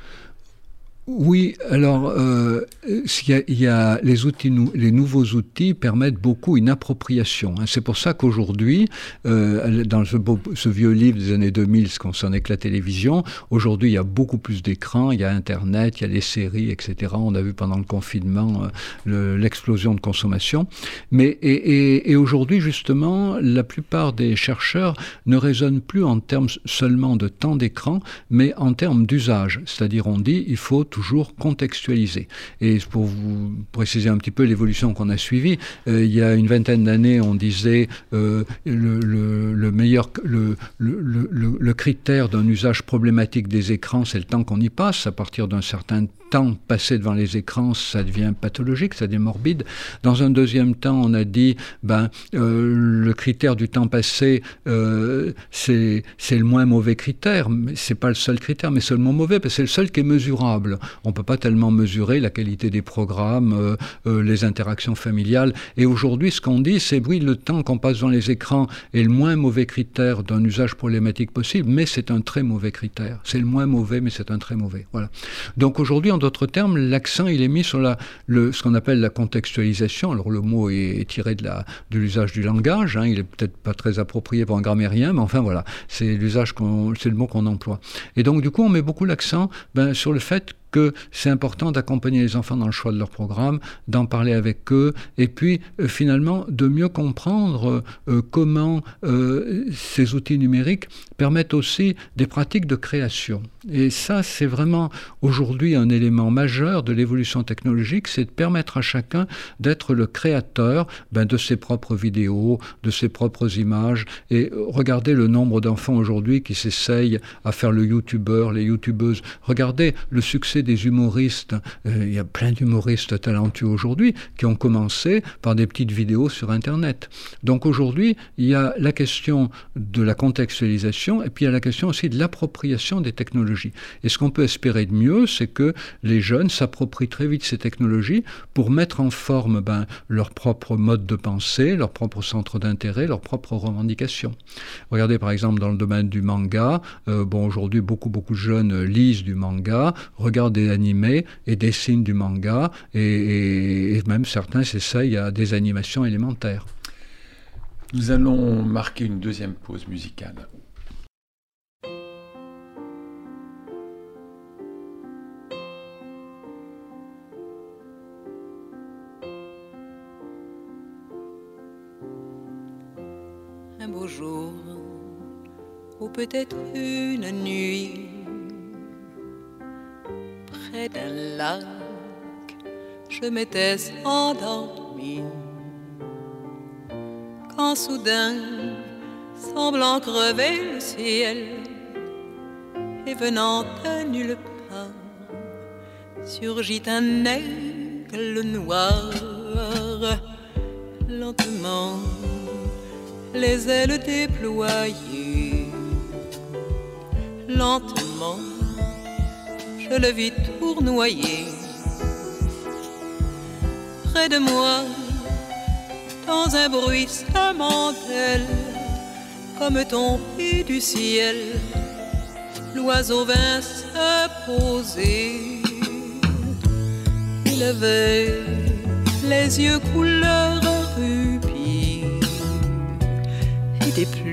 [1.07, 7.53] Oui, alors euh, il y, a, les outils, les nouveaux outils permettent beaucoup une appropriation.
[7.59, 7.65] Hein.
[7.67, 8.89] C'est pour ça qu'aujourd'hui,
[9.27, 10.17] euh, dans ce,
[10.55, 14.03] ce, vieux livre des années 2000, ce concernait que la télévision, aujourd'hui il y a
[14.03, 17.13] beaucoup plus d'écrans, il y a Internet, il y a les séries, etc.
[17.15, 18.63] On a vu pendant le confinement
[19.05, 20.65] euh, l'explosion de consommation.
[21.11, 24.95] Mais et, et, et aujourd'hui justement, la plupart des chercheurs
[25.27, 27.99] ne raisonnent plus en termes seulement de temps d'écran,
[28.31, 29.61] mais en termes d'usage.
[29.67, 32.29] C'est-à-dire on dit il faut toujours contextualisé.
[32.61, 36.35] Et pour vous préciser un petit peu l'évolution qu'on a suivie, euh, il y a
[36.35, 43.49] une vingtaine d'années, on disait euh, le, le, meilleur, le, le critère d'un usage problématique
[43.49, 45.05] des écrans, c'est le temps qu'on y passe.
[45.05, 46.24] À partir d'un certain temps
[46.67, 49.63] passé devant les écrans, ça devient pathologique, ça devient morbide.
[50.03, 55.33] Dans un deuxième temps, on a dit, ben, euh, le critère du temps passé, euh,
[55.51, 57.49] c'est le moins mauvais critère.
[57.49, 60.01] Mais c'est pas le seul critère, mais moins mauvais, parce que c'est le seul qui
[60.01, 60.79] est mesurable.
[61.03, 65.53] On peut pas tellement mesurer la qualité des programmes, euh, les interactions familiales.
[65.77, 69.03] Et aujourd'hui, ce qu'on dit, c'est oui, le temps qu'on passe devant les écrans est
[69.03, 73.19] le moins mauvais critère d'un usage problématique possible, mais c'est un très mauvais critère.
[73.23, 74.87] C'est le moins mauvais, mais c'est un très mauvais.
[74.91, 75.09] Voilà.
[75.57, 77.97] Donc aujourd'hui, en d'autres termes, l'accent il est mis sur la,
[78.27, 80.11] ce qu'on appelle la contextualisation.
[80.11, 81.47] Alors le mot est, tiré de,
[81.91, 82.97] l'usage du langage.
[82.97, 83.05] Hein.
[83.05, 86.53] il est peut-être pas très approprié pour un grammairien, mais enfin voilà, c'est l'usage
[86.99, 87.79] c'est le mot qu'on emploie.
[88.15, 91.71] Et donc du coup, on met beaucoup l'accent ben, sur le fait que c'est important
[91.71, 95.61] d'accompagner les enfants dans le choix de leur programme, d'en parler avec eux, et puis
[95.79, 102.65] euh, finalement de mieux comprendre euh, comment euh, ces outils numériques permettent aussi des pratiques
[102.65, 103.41] de création.
[103.71, 104.91] Et ça, c'est vraiment
[105.21, 109.27] aujourd'hui un élément majeur de l'évolution technologique, c'est de permettre à chacun
[109.59, 114.05] d'être le créateur ben, de ses propres vidéos, de ses propres images.
[114.29, 119.21] Et regardez le nombre d'enfants aujourd'hui qui s'essayent à faire le youtubeur, les youtubeuses.
[119.41, 121.55] Regardez le succès des humoristes.
[121.87, 126.29] Euh, il y a plein d'humoristes talentueux aujourd'hui qui ont commencé par des petites vidéos
[126.29, 127.09] sur Internet.
[127.43, 131.51] Donc aujourd'hui, il y a la question de la contextualisation et puis il y a
[131.51, 133.73] la question aussi de l'appropriation des technologies.
[134.03, 137.57] Et ce qu'on peut espérer de mieux, c'est que les jeunes s'approprient très vite ces
[137.57, 143.07] technologies pour mettre en forme ben, leur propre mode de pensée, leur propre centre d'intérêt,
[143.07, 144.33] leurs propres revendications.
[144.91, 148.83] Regardez par exemple dans le domaine du manga, euh, bon aujourd'hui beaucoup beaucoup de jeunes
[148.83, 155.17] lisent du manga, regardent des animés et dessinent du manga et, et même certains s'essayent
[155.17, 156.65] à des animations élémentaires.
[157.93, 160.47] Nous allons marquer une deuxième pause musicale.
[175.99, 178.07] Ou peut-être une nuit
[180.51, 181.65] près d'un lac,
[183.09, 185.23] je m'étais endormi.
[187.55, 188.35] Quand soudain,
[189.35, 191.37] semblant crever le ciel
[193.07, 194.37] et venant de nulle
[194.69, 199.09] part, surgit un aigle noir
[201.07, 201.97] lentement
[203.35, 205.67] les ailes déployées.
[207.47, 208.39] Lentement,
[209.77, 211.45] je le vis tournoyer.
[214.11, 214.83] Près de moi,
[216.25, 217.93] dans un bruit bruissement
[219.59, 221.35] comme tombé du ciel,
[222.73, 225.61] l'oiseau vint se poser.
[227.45, 228.43] Il avait
[229.29, 230.64] les yeux couleur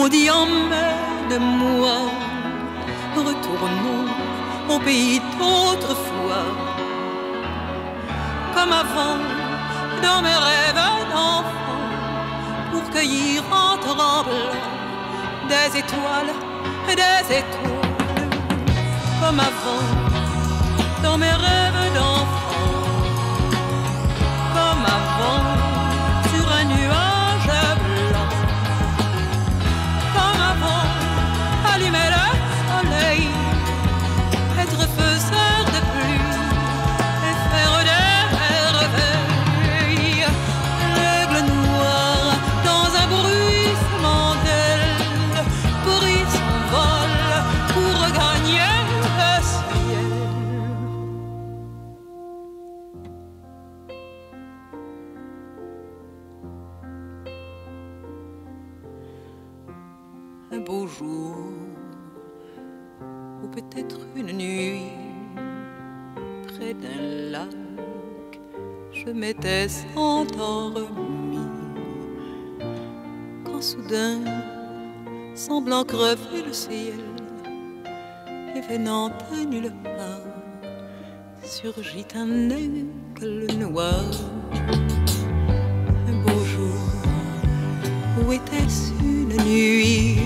[0.00, 1.96] on dit emmène-moi,
[3.16, 4.06] retournons
[4.68, 6.46] au pays d'autrefois,
[8.54, 9.18] comme avant,
[10.02, 10.82] dans mes rêves
[11.12, 11.44] d'enfant,
[12.70, 14.24] pour cueillir en tremblant
[15.48, 16.32] des étoiles,
[16.88, 18.28] des étoiles,
[19.20, 19.84] comme avant,
[21.02, 22.17] dans mes rêves d'enfant,
[69.40, 71.38] je m'étais endormi.
[73.44, 74.20] Quand soudain,
[75.34, 77.00] semblant crever le ciel,
[78.54, 80.64] et venant à nulle part,
[81.44, 84.04] surgit un aigle noir.
[86.08, 86.80] Un beau jour,
[88.20, 90.18] où était-ce une nuit?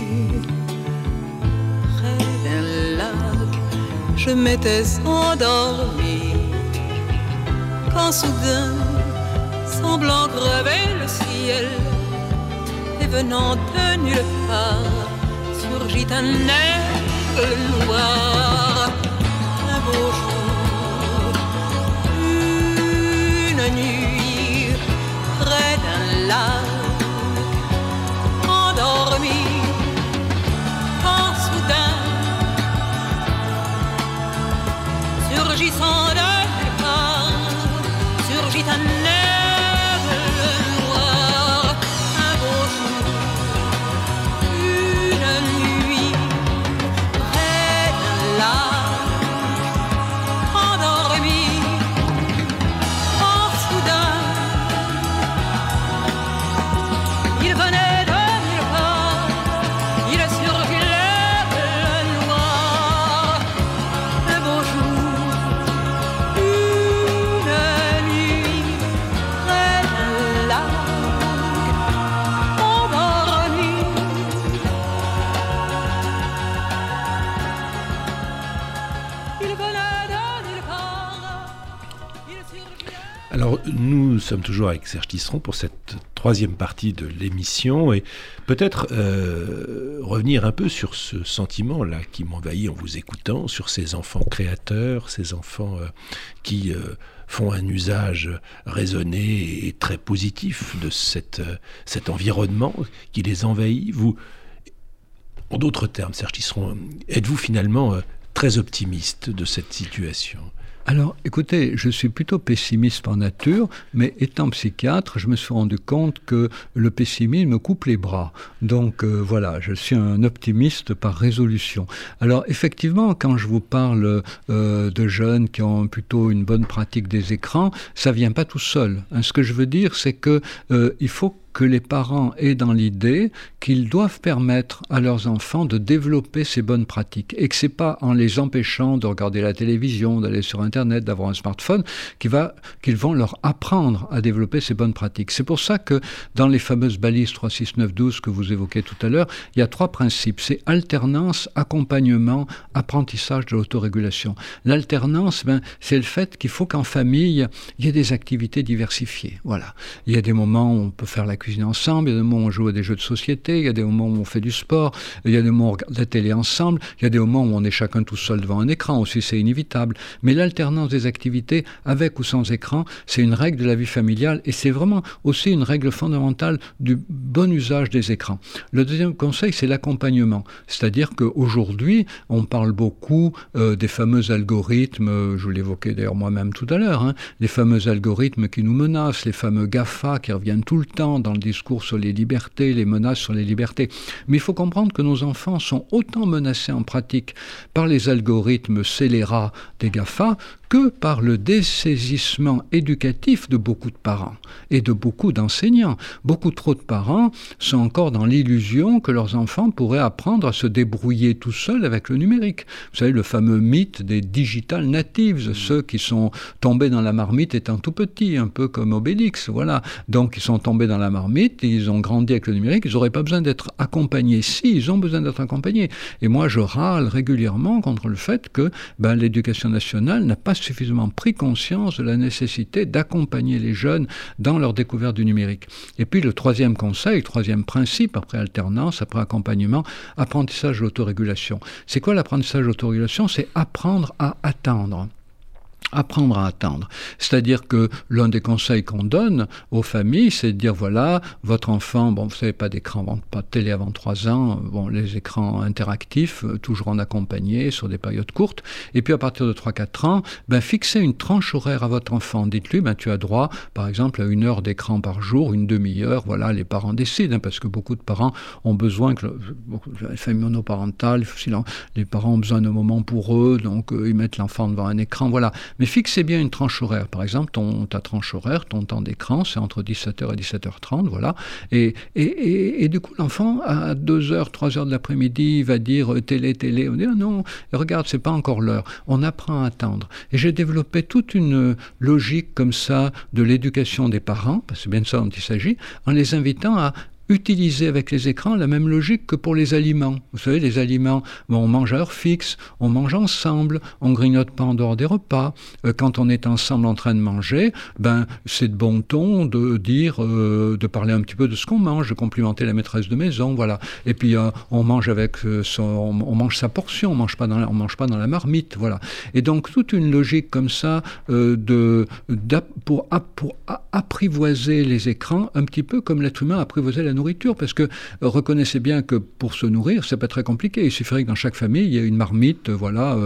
[1.97, 3.53] Près d'un lac,
[4.17, 6.33] je m'étais endormi.
[7.93, 8.82] Quand soudain,
[9.83, 11.69] semblant crever le ciel,
[13.01, 15.09] et venant de nulle part,
[15.63, 16.29] surgit un
[16.65, 18.91] aigle noir.
[19.75, 21.33] Un beau jour,
[23.51, 24.75] une nuit,
[25.41, 26.62] près d'un lac,
[83.73, 88.05] nous sommes toujours avec Serge Tisseron pour cette troisième partie de l'émission et
[88.47, 93.95] peut-être euh, revenir un peu sur ce sentiment-là qui m'envahit en vous écoutant, sur ces
[93.95, 95.87] enfants créateurs, ces enfants euh,
[96.43, 96.97] qui euh,
[97.27, 98.31] font un usage
[98.67, 102.75] raisonné et très positif de cet environnement
[103.13, 103.95] qui les envahit.
[103.95, 104.17] Vous,
[105.51, 106.77] en d'autres termes, Serge Tisseron,
[107.09, 107.97] êtes-vous finalement
[108.35, 110.41] très optimiste de cette situation?
[110.85, 115.79] Alors, écoutez, je suis plutôt pessimiste par nature, mais étant psychiatre, je me suis rendu
[115.79, 118.33] compte que le pessimisme me coupe les bras.
[118.63, 121.87] Donc euh, voilà, je suis un optimiste par résolution.
[122.21, 127.07] Alors effectivement, quand je vous parle euh, de jeunes qui ont plutôt une bonne pratique
[127.07, 129.05] des écrans, ça vient pas tout seul.
[129.13, 130.41] Hein, ce que je veux dire, c'est que
[130.73, 135.65] euh, il faut que les parents aient dans l'idée qu'ils doivent permettre à leurs enfants
[135.65, 139.53] de développer ces bonnes pratiques et que c'est pas en les empêchant de regarder la
[139.53, 141.85] télévision, d'aller sur internet, d'avoir un smartphone
[142.19, 145.31] qu'ils vont leur apprendre à développer ces bonnes pratiques.
[145.31, 146.01] C'est pour ça que
[146.35, 149.61] dans les fameuses balises 3, 6, 9, 12 que vous évoquez tout à l'heure, il
[149.61, 150.41] y a trois principes.
[150.41, 154.35] C'est alternance, accompagnement, apprentissage de l'autorégulation.
[154.65, 157.47] L'alternance, ben, c'est le fait qu'il faut qu'en famille,
[157.79, 159.41] il y ait des activités diversifiées.
[159.45, 159.75] Voilà.
[160.07, 162.19] Il y a des moments où on peut faire la cuisine ensemble, il y a
[162.19, 164.07] des moments où on joue à des jeux de société, il y a des moments
[164.07, 164.93] où on fait du sport,
[165.25, 167.19] il y a des moments où on regarde la télé ensemble, il y a des
[167.19, 169.97] moments où on est chacun tout seul devant un écran aussi, c'est inévitable.
[170.23, 174.41] Mais l'alternance des activités, avec ou sans écran, c'est une règle de la vie familiale
[174.45, 178.39] et c'est vraiment aussi une règle fondamentale du bon usage des écrans.
[178.71, 180.45] Le deuxième conseil, c'est l'accompagnement.
[180.69, 186.69] C'est-à-dire qu'aujourd'hui, on parle beaucoup euh, des fameux algorithmes, euh, je l'évoquais d'ailleurs moi-même tout
[186.71, 190.79] à l'heure, hein, les fameux algorithmes qui nous menacent, les fameux GAFA qui reviennent tout
[190.79, 193.89] le temps dans dans le discours sur les libertés, les menaces sur les libertés.
[194.29, 197.35] Mais il faut comprendre que nos enfants sont autant menacés en pratique
[197.73, 200.37] par les algorithmes scélérats des GAFA
[200.73, 204.37] que par le dessaisissement éducatif de beaucoup de parents
[204.71, 205.99] et de beaucoup d'enseignants.
[206.25, 210.67] Beaucoup trop de parents sont encore dans l'illusion que leurs enfants pourraient apprendre à se
[210.67, 212.65] débrouiller tout seuls avec le numérique.
[212.93, 215.55] Vous savez, le fameux mythe des digital natives, mmh.
[215.55, 216.31] ceux qui sont
[216.63, 219.83] tombés dans la marmite étant tout petits, un peu comme Obélix, voilà.
[220.09, 221.22] Donc ils sont tombés dans la marmite,
[221.63, 224.43] ils ont grandi avec le numérique, ils n'auraient pas besoin d'être accompagnés.
[224.43, 225.91] Si, ils ont besoin d'être accompagnés.
[226.21, 231.09] Et moi, je râle régulièrement contre le fait que ben, l'éducation nationale n'a pas suffisamment
[231.09, 234.07] pris conscience de la nécessité d'accompagner les jeunes
[234.39, 235.67] dans leur découverte du numérique.
[235.99, 239.85] Et puis le troisième conseil, le troisième principe, après alternance, après accompagnement,
[240.17, 241.61] apprentissage de l'autorégulation.
[241.87, 243.29] C'est quoi l'apprentissage de l'autorégulation?
[243.29, 245.09] C'est apprendre à attendre
[245.91, 246.89] apprendre à attendre.
[247.19, 252.13] C'est-à-dire que l'un des conseils qu'on donne aux familles, c'est de dire voilà, votre enfant,
[252.13, 256.45] bon, vous savez, pas d'écran, pas de télé avant 3 ans, bon, les écrans interactifs,
[256.45, 258.63] euh, toujours en accompagné, sur des périodes courtes.
[258.95, 262.47] Et puis à partir de 3-4 ans, ben, fixez une tranche horaire à votre enfant.
[262.47, 266.25] Dites-lui, ben, tu as droit, par exemple, à une heure d'écran par jour, une demi-heure.
[266.27, 268.33] Voilà, les parents décident, hein, parce que beaucoup de parents
[268.65, 269.27] ont besoin que,
[270.11, 271.25] les familles monoparentales,
[271.97, 274.99] les parents ont besoin d'un moment pour eux, donc euh, ils mettent l'enfant devant un
[274.99, 275.31] écran.
[275.31, 275.53] Voilà.
[275.79, 277.09] Mais fixez bien une tranche horaire.
[277.09, 281.35] Par exemple, ton, ta tranche horaire, ton temps d'écran, c'est entre 17h et 17h30, voilà.
[281.71, 286.55] Et, et, et, du coup, l'enfant, à 2h, 3h de l'après-midi, va dire euh, télé,
[286.55, 286.89] télé.
[286.89, 288.85] On dit, ah non, regarde, c'est pas encore l'heure.
[289.07, 290.09] On apprend à attendre.
[290.33, 294.91] Et j'ai développé toute une logique comme ça de l'éducation des parents, parce que c'est
[294.91, 296.93] bien de ça dont il s'agit, en les invitant à
[297.33, 300.17] utiliser avec les écrans la même logique que pour les aliments.
[300.33, 304.65] Vous savez, les aliments, on mange à heure fixe, on mange ensemble, on grignote pas
[304.65, 305.55] en dehors des repas.
[305.87, 309.77] Euh, quand on est ensemble en train de manger, ben c'est de bon ton de
[309.77, 313.09] dire, euh, de parler un petit peu de ce qu'on mange, de complimenter la maîtresse
[313.09, 313.81] de maison, voilà.
[314.07, 317.59] Et puis euh, on mange avec son, on mange sa portion, on mange pas dans
[317.59, 319.01] la, on mange pas dans la marmite, voilà.
[319.35, 322.07] Et donc toute une logique comme ça de
[322.85, 323.57] pour, pour
[323.93, 327.22] apprivoiser les écrans, un petit peu comme l'être humain apprivoisait la nourriture,
[327.57, 327.89] parce que euh,
[328.23, 330.85] reconnaissez bien que pour se nourrir, c'est pas très compliqué.
[330.85, 333.17] Il suffirait que dans chaque famille, il y ait une marmite, euh, voilà,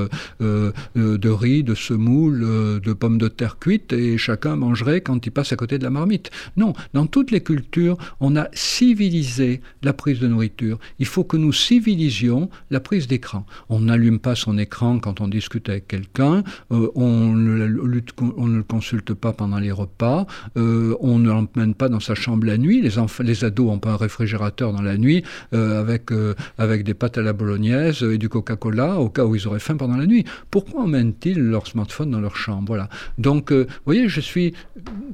[0.40, 2.40] euh, de riz, de semoule,
[2.80, 5.90] de pommes de terre cuites, et chacun mangerait quand il passe à côté de la
[5.90, 6.30] marmite.
[6.56, 10.78] Non, dans toutes les cultures, on a civilisé la prise de nourriture.
[10.98, 13.46] Il faut que nous civilisions la prise d'écran.
[13.68, 19.32] On n'allume pas son écran quand on discute avec quelqu'un, on, ne, le consulte pas
[19.32, 20.26] pendant les repas,
[20.56, 22.82] on ne l'emmène pas dans sa chambre la nuit.
[22.82, 27.22] Les, les ados un réfrigérateur dans la nuit euh, avec, euh, avec des pâtes à
[27.22, 30.24] la bolognaise et du Coca-Cola au cas où ils auraient faim pendant la nuit.
[30.50, 32.64] Pourquoi emmènent-ils leur smartphone dans leur chambre?
[32.66, 32.88] Voilà.
[33.18, 34.54] Donc, euh, vous voyez, je suis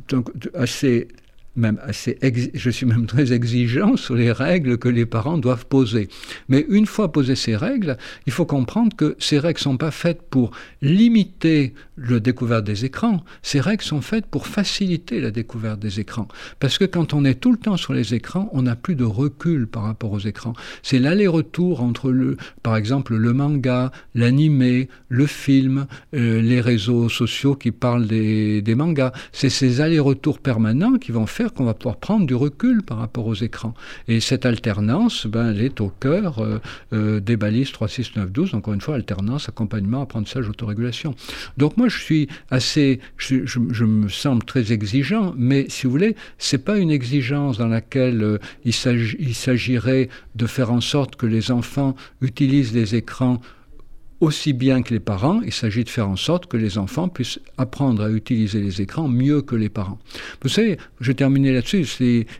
[0.08, 1.08] donc, assez
[1.56, 2.18] même assez
[2.54, 6.08] je suis même très exigeant sur les règles que les parents doivent poser.
[6.48, 7.96] Mais une fois posées ces règles,
[8.26, 12.84] il faut comprendre que ces règles ne sont pas faites pour limiter le découverte des
[12.84, 16.28] écrans, ces règles sont faites pour faciliter la découverte des écrans.
[16.58, 19.04] Parce que quand on est tout le temps sur les écrans, on n'a plus de
[19.04, 20.54] recul par rapport aux écrans.
[20.82, 27.54] C'est l'aller-retour entre, le, par exemple, le manga, l'animé, le film, euh, les réseaux sociaux
[27.54, 29.12] qui parlent des, des mangas.
[29.32, 33.26] C'est ces allers-retours permanents qui vont faire qu'on va pouvoir prendre du recul par rapport
[33.26, 33.74] aux écrans.
[34.08, 36.58] Et cette alternance, ben, elle est au cœur euh,
[36.92, 38.54] euh, des balises 3, 6, 9, 12.
[38.54, 41.14] Encore une fois, alternance, accompagnement, apprentissage, autorégulation.
[41.56, 46.64] Donc moi, je suis assez, je, me sens très exigeant, mais si vous voulez, c'est
[46.64, 48.74] pas une exigence dans laquelle euh, il
[49.34, 53.40] s'agirait de faire en sorte que les enfants utilisent les écrans
[54.22, 57.40] aussi bien que les parents, il s'agit de faire en sorte que les enfants puissent
[57.58, 59.98] apprendre à utiliser les écrans mieux que les parents.
[60.42, 61.84] Vous savez, je terminer là-dessus,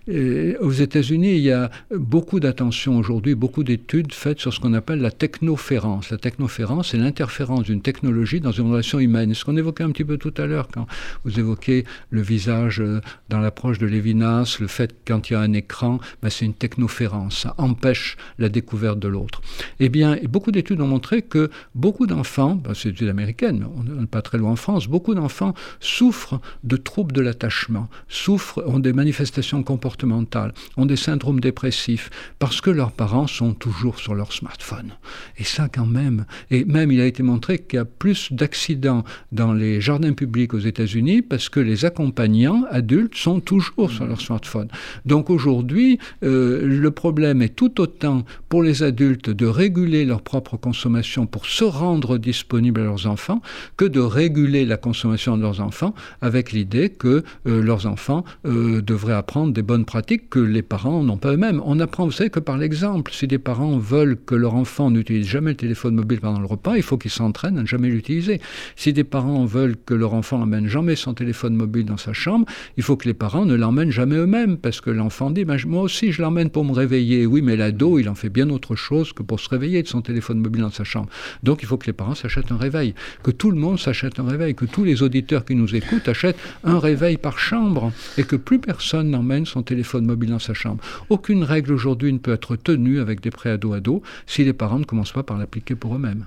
[0.09, 4.74] euh, aux États-Unis, il y a beaucoup d'attention aujourd'hui, beaucoup d'études faites sur ce qu'on
[4.74, 6.11] appelle la technoférence.
[6.11, 9.35] La technoférence, c'est l'interférence d'une technologie dans une relation humaine.
[9.35, 10.87] Ce qu'on évoquait un petit peu tout à l'heure quand
[11.24, 15.41] vous évoquez le visage euh, dans l'approche de Lévinas, le fait quand il y a
[15.41, 19.41] un écran, ben, c'est une technoférence, ça empêche la découverte de l'autre.
[19.80, 24.07] Eh bien, beaucoup d'études ont montré que beaucoup d'enfants, ben, c'est une américaine, on n'est
[24.07, 28.93] pas très loin en France, beaucoup d'enfants souffrent de troubles de l'attachement, souffrent, ont des
[28.93, 34.93] manifestations comportementales, ont des syndromes dépressifs, parce que leurs parents sont toujours sur leur smartphone.
[35.39, 39.05] Et ça quand même, et même il a été montré qu'il y a plus d'accidents
[39.31, 44.20] dans les jardins publics aux États-Unis parce que les accompagnants adultes sont toujours sur leur
[44.20, 44.68] smartphone.
[45.07, 50.57] Donc aujourd'hui, euh, le problème est tout autant pour les adultes de réguler leur propre
[50.57, 53.41] consommation pour se rendre disponibles à leurs enfants
[53.77, 58.81] que de réguler la consommation de leurs enfants avec l'idée que euh, leurs enfants euh,
[58.83, 61.61] devraient apprendre des bonnes pratiques que les parents n'ont pas eux-mêmes.
[61.65, 63.13] On apprend, vous savez, que par l'exemple.
[63.13, 66.77] Si des parents veulent que leur enfant n'utilise jamais le téléphone mobile pendant le repas,
[66.77, 68.41] il faut qu'ils s'entraînent à ne jamais l'utiliser.
[68.77, 72.47] Si des parents veulent que leur enfant n'emmène jamais son téléphone mobile dans sa chambre,
[72.77, 75.83] il faut que les parents ne l'emmènent jamais eux-mêmes, parce que l'enfant dit, ben, moi
[75.83, 77.27] aussi je l'emmène pour me réveiller.
[77.27, 80.03] Oui, mais l'ado, il en fait bien autre chose que pour se réveiller de son
[80.03, 81.09] téléphone mobile dans sa chambre.
[81.43, 84.26] Donc il faut que les parents s'achètent un réveil, que tout le monde s'achète un
[84.26, 88.36] réveil, que tous les auditeurs qui nous écoutent achètent un réveil par chambre, et que
[88.36, 90.82] plus personne n'emmène son téléphone mobile dans sa chambre.
[91.09, 95.12] Aucune règle aujourd'hui ne peut être tenue avec des préados-ados si les parents ne commencent
[95.12, 96.24] pas par l'appliquer pour eux-mêmes.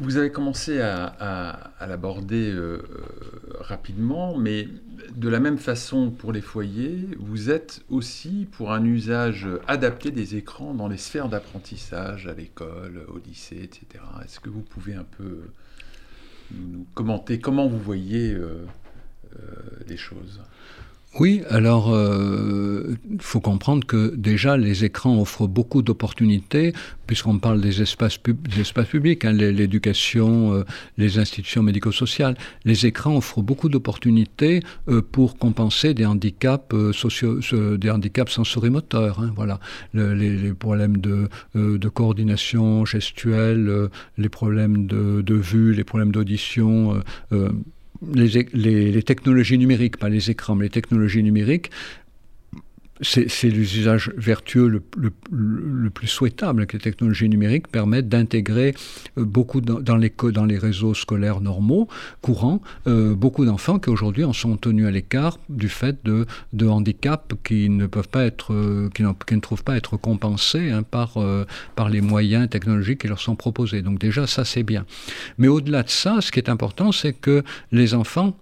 [0.00, 2.82] Vous avez commencé à, l'aborder euh, euh,
[3.60, 4.68] rapidement, mais
[5.14, 10.36] de la même façon pour les foyers, vous êtes aussi pour un usage adapté des
[10.36, 14.02] écrans dans les sphères d'apprentissage, à l'école, au lycée, etc.
[14.24, 15.40] Est-ce que vous pouvez un peu
[16.52, 18.64] nous commenter comment vous voyez euh,
[19.86, 20.40] les choses?
[21.18, 26.72] Oui, alors il euh, faut comprendre que déjà les écrans offrent beaucoup d'opportunités,
[27.08, 30.64] puisqu'on parle des espaces, publics, hein, l'éducation, euh,
[30.98, 32.36] les institutions médico-sociales.
[32.64, 37.40] Les écrans offrent beaucoup d'opportunités euh, pour compenser des handicaps, sociaux,
[37.76, 39.18] des handicaps sensorimoteurs.
[39.18, 39.58] Hein, voilà.
[39.92, 41.28] les, problèmes de,
[41.88, 47.02] coordination gestuelle, les problèmes de vue, les problèmes d'audition
[48.02, 51.70] les, technologies numériques, pas les écrans, mais les technologies numériques
[53.02, 58.74] c'est l'usage vertueux le, plus souhaitable que les technologies numériques permettent d'intégrer
[59.18, 61.88] euh, beaucoup dans, les, dans les réseaux scolaires normaux,
[62.20, 66.66] courants, euh, beaucoup d'enfants qui aujourd'hui en sont tenus à l'écart du fait de, de
[66.66, 71.18] handicaps qui ne peuvent pas être, euh, qui, ne trouvent pas être compensés hein, par,
[71.74, 73.82] par les moyens technologiques qui leur sont proposés.
[73.82, 74.84] Donc déjà, ça c'est bien.
[75.38, 77.42] Mais au-delà de ça, ce qui est important, c'est que
[77.72, 78.36] les enfants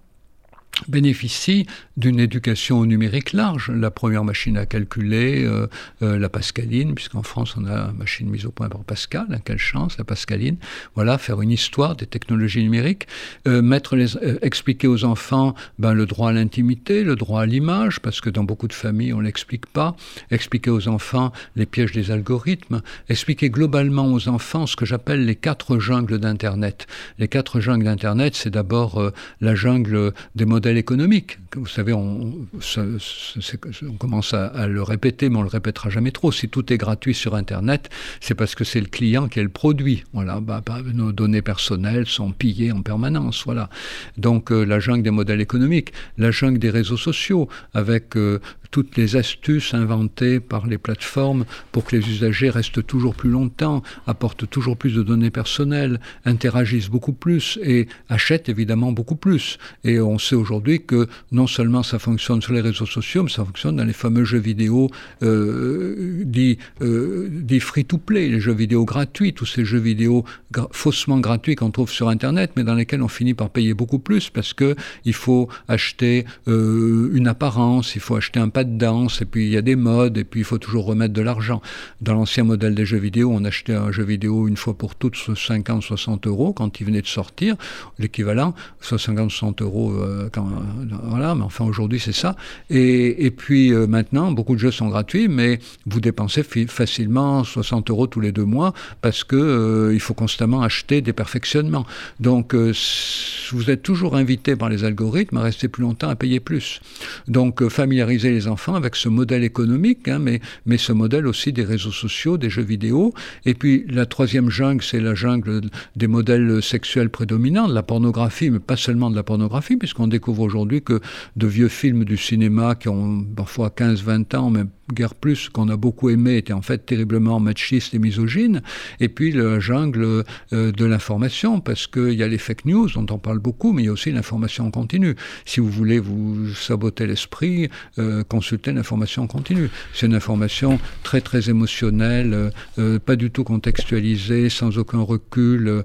[0.87, 1.67] bénéficie
[1.97, 3.71] d'une éducation numérique large.
[3.71, 5.67] La première machine à calculer, euh,
[6.03, 9.39] euh, la Pascaline, puisqu'en France on a une machine mise au point par Pascal, hein,
[9.45, 10.57] quelle chance, la Pascaline.
[10.95, 13.09] Voilà, faire une histoire des technologies numériques,
[13.49, 18.01] euh, mettre les, expliquer aux enfants ben, le droit à l'intimité, le droit à l'image,
[18.01, 19.97] parce que dans beaucoup de familles on l'explique pas.
[20.31, 22.83] Expliquer aux enfants les pièges des algorithmes.
[23.09, 26.87] Expliquer globalement aux enfants ce que j'appelle les quatre jungles d'Internet.
[27.19, 31.39] Les quatre jungles d'Internet, c'est d'abord la jungle des modèles économique.
[31.57, 36.31] Vous savez, on, on commence à, le répéter, mais on le répétera jamais trop.
[36.33, 37.89] Si tout est gratuit sur Internet,
[38.21, 40.05] c'est parce que c'est le client qui est le produit.
[40.13, 43.45] Voilà, bah, bah, nos données personnelles sont pillées en permanence.
[43.45, 43.71] Voilà.
[44.17, 48.41] Donc euh, la jungle des modèles économiques, la jungle des réseaux sociaux, avec euh,
[48.71, 53.83] toutes les astuces inventées par les plateformes pour que les usagers restent toujours plus longtemps,
[54.07, 59.59] apportent toujours plus de données personnelles, interagissent beaucoup plus et achètent évidemment beaucoup plus.
[59.85, 63.45] Et on sait aujourd'hui que non seulement ça fonctionne sur les réseaux sociaux, mais ça
[63.45, 64.91] fonctionne dans les fameux jeux vidéo
[65.23, 70.25] euh, dits, euh, free-to-play, les jeux vidéo gratuits, tous ces jeux vidéo
[70.73, 74.31] faussement gratuits qu'on trouve sur Internet, mais dans lesquels on finit par payer beaucoup plus
[74.31, 79.25] parce que il faut acheter euh, une apparence, il faut acheter un de danse, et
[79.25, 81.63] puis il y a des modes, et puis il faut toujours remettre de l'argent.
[82.01, 85.17] Dans l'ancien modèle des jeux vidéo, on achetait un jeu vidéo une fois pour toutes
[85.17, 87.57] 50, 60 euros quand il venait de sortir,
[87.99, 92.37] l'équivalent, soit 50, 60 euros, euh, quand, euh, voilà, mais enfin aujourd'hui c'est ça.
[92.71, 97.91] Et, et puis euh, maintenant, beaucoup de jeux sont gratuits, mais vous dépensez facilement 60
[97.91, 101.87] euros tous les deux mois parce que il faut constamment acheter des perfectionnements.
[102.21, 106.81] Donc vous êtes toujours invité par les algorithmes à rester plus longtemps, à payer plus.
[107.27, 111.65] Donc familiariser les enfants avec ce modèle économique, hein, mais, mais ce modèle aussi des
[111.65, 113.15] réseaux sociaux, des jeux vidéo.
[113.45, 115.63] Et puis la troisième jungle, c'est la jungle
[115.97, 120.43] des modèles sexuels prédominants, de la pornographie, mais pas seulement de la pornographie, puisqu'on découvre
[120.43, 121.01] aujourd'hui que
[121.37, 125.77] de vieux films du cinéma qui ont parfois 15-20 ans, même guère plus, qu'on a
[125.77, 128.63] beaucoup aimé, était en fait terriblement machiste et misogyne.
[129.01, 133.07] Et puis la jungle euh, de l'information, parce qu'il y a les fake news dont
[133.11, 135.15] on parle beaucoup, mais il y a aussi l'information continue.
[135.45, 137.69] Si vous voulez vous saboter l'esprit,
[137.99, 139.71] euh, consultez l'information continue.
[139.93, 145.85] C'est une information très très émotionnelle, euh, pas du tout contextualisée, sans aucun recul,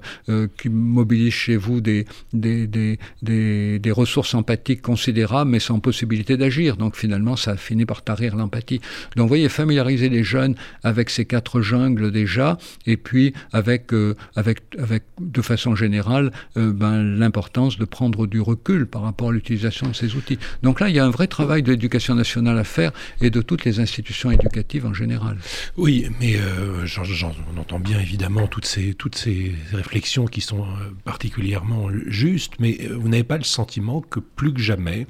[0.58, 2.98] qui mobilise chez vous des, des, des,
[3.78, 6.76] des, ressources empathiques considérables, mais sans possibilité d'agir.
[6.76, 8.80] Donc finalement, ça finit par tarir l'empathie.
[9.16, 14.14] Donc, vous voyez, familiariser les jeunes avec ces quatre jungles déjà, et puis avec, euh,
[14.36, 19.32] avec, avec de façon générale, euh, ben, l'importance de prendre du recul par rapport à
[19.32, 20.38] l'utilisation de ces outils.
[20.62, 23.40] Donc là, il y a un vrai travail de l'éducation nationale à faire et de
[23.42, 25.38] toutes les institutions éducatives en général.
[25.76, 30.64] Oui, mais euh, j'en entend bien évidemment toutes ces, toutes ces réflexions qui sont
[31.04, 35.06] particulièrement justes, mais vous n'avez pas le sentiment que plus que jamais,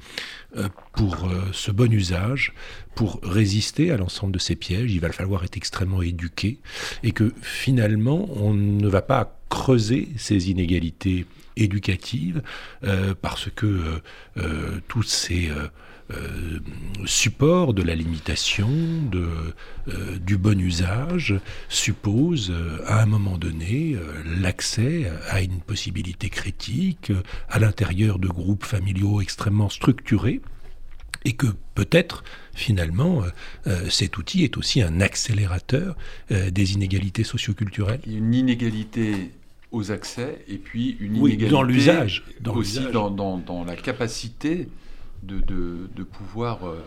[0.93, 2.53] pour ce bon usage,
[2.95, 6.61] pour résister à l'ensemble de ces pièges, il va falloir être extrêmement éduqué
[7.03, 11.27] et que finalement, on ne va pas creuser ces inégalités
[11.57, 12.43] éducatives
[12.83, 14.03] euh, parce que euh,
[14.39, 15.51] euh, tous ces
[17.07, 18.69] supports de la limitation,
[19.11, 19.27] de,
[20.19, 21.35] du bon usage
[21.69, 22.53] supposent
[22.87, 23.97] à un moment donné
[24.41, 27.13] l'accès à une possibilité critique
[27.49, 30.41] à l'intérieur de groupes familiaux extrêmement structurés
[31.25, 32.23] et que peut-être
[32.55, 33.23] finalement
[33.89, 35.97] cet outil est aussi un accélérateur
[36.29, 38.01] des inégalités socioculturelles.
[38.07, 39.31] Une inégalité
[39.75, 44.69] aux accès et puis une inégalité dans l'usage, aussi dans, dans, dans, la capacité
[45.27, 46.83] de, de, de pouvoir euh,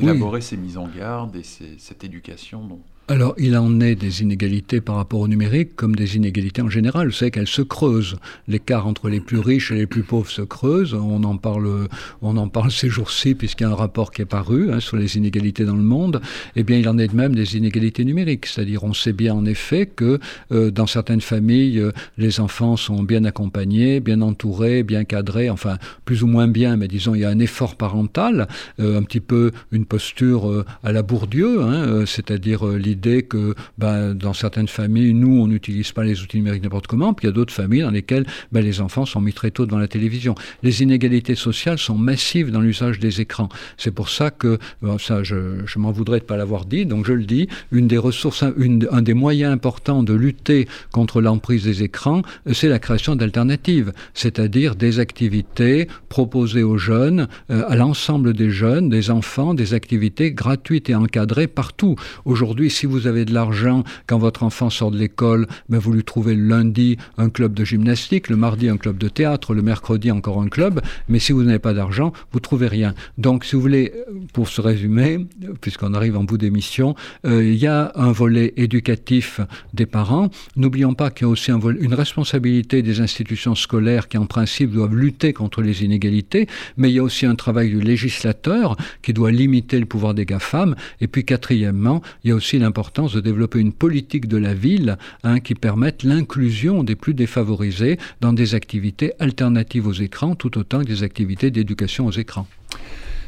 [0.00, 2.80] élaborer ces mises en garde et ces, cette éducation dont,
[3.10, 7.10] alors, il en est des inégalités par rapport au numérique, comme des inégalités en général.
[7.10, 8.16] Savez qu'elles se creusent.
[8.48, 10.92] L'écart entre les plus riches et les plus pauvres se creuse.
[10.92, 11.88] On en parle,
[12.20, 14.98] on en parle ces jours-ci, puisqu'il y a un rapport qui est paru hein, sur
[14.98, 16.20] les inégalités dans le monde.
[16.54, 18.44] Eh bien, il en est de même des inégalités numériques.
[18.44, 20.20] C'est-à-dire, on sait bien en effet que
[20.52, 25.78] euh, dans certaines familles, euh, les enfants sont bien accompagnés, bien entourés, bien cadrés, enfin,
[26.04, 28.48] plus ou moins bien, mais disons, il y a un effort parental,
[28.80, 34.32] euh, un petit peu une posture à la Bourdieu, hein, c'est-à-dire l'idée que ben, dans
[34.32, 37.34] certaines familles, nous, on n'utilise pas les outils numériques n'importe comment, puis il y a
[37.34, 40.34] d'autres familles dans lesquelles ben, les enfants sont mis très tôt devant la télévision.
[40.62, 43.48] Les inégalités sociales sont massives dans l'usage des écrans.
[43.76, 44.58] C'est pour ça que,
[44.98, 47.88] ça, je, je m'en voudrais de ne pas l'avoir dit, donc je le dis, une
[47.88, 52.22] des ressources, une, un des moyens importants de lutter contre l'emprise des écrans,
[52.52, 58.88] c'est la création d'alternatives, c'est-à-dire des activités proposées aux jeunes, euh, à l'ensemble des jeunes,
[58.88, 61.96] des enfants, des activités gratuites et encadrées partout.
[62.24, 66.04] Aujourd'hui, si vous avez de l'argent, quand votre enfant sort de l'école, ben vous lui
[66.04, 70.10] trouvez le lundi un club de gymnastique, le mardi un club de théâtre, le mercredi
[70.10, 72.94] encore un club, mais si vous n'avez pas d'argent, vous trouvez rien.
[73.18, 73.92] Donc, si vous voulez,
[74.32, 75.26] pour se résumer,
[75.60, 76.94] puisqu'on arrive en bout d'émission,
[77.26, 79.40] euh, il y a un volet éducatif
[79.74, 80.30] des parents.
[80.56, 84.70] N'oublions pas qu'il y a aussi un une responsabilité des institutions scolaires qui, en principe,
[84.70, 89.12] doivent lutter contre les inégalités, mais il y a aussi un travail du législateur qui
[89.12, 90.76] doit limiter le pouvoir des GAFAM.
[91.00, 94.98] Et puis, quatrièmement, il y a aussi l'importance de développer une politique de la ville
[95.24, 100.80] hein, qui permette l'inclusion des plus défavorisés dans des activités alternatives aux écrans, tout autant
[100.80, 102.46] que des activités d'éducation aux écrans.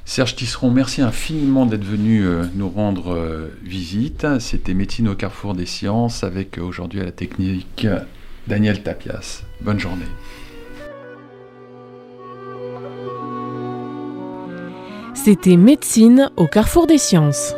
[0.05, 4.27] Serge Tisseron, merci infiniment d'être venu euh, nous rendre euh, visite.
[4.41, 7.87] C'était Médecine au carrefour des sciences avec euh, aujourd'hui à la technique
[8.47, 9.43] Daniel Tapias.
[9.61, 10.07] Bonne journée.
[15.15, 17.55] C'était Médecine au carrefour des sciences.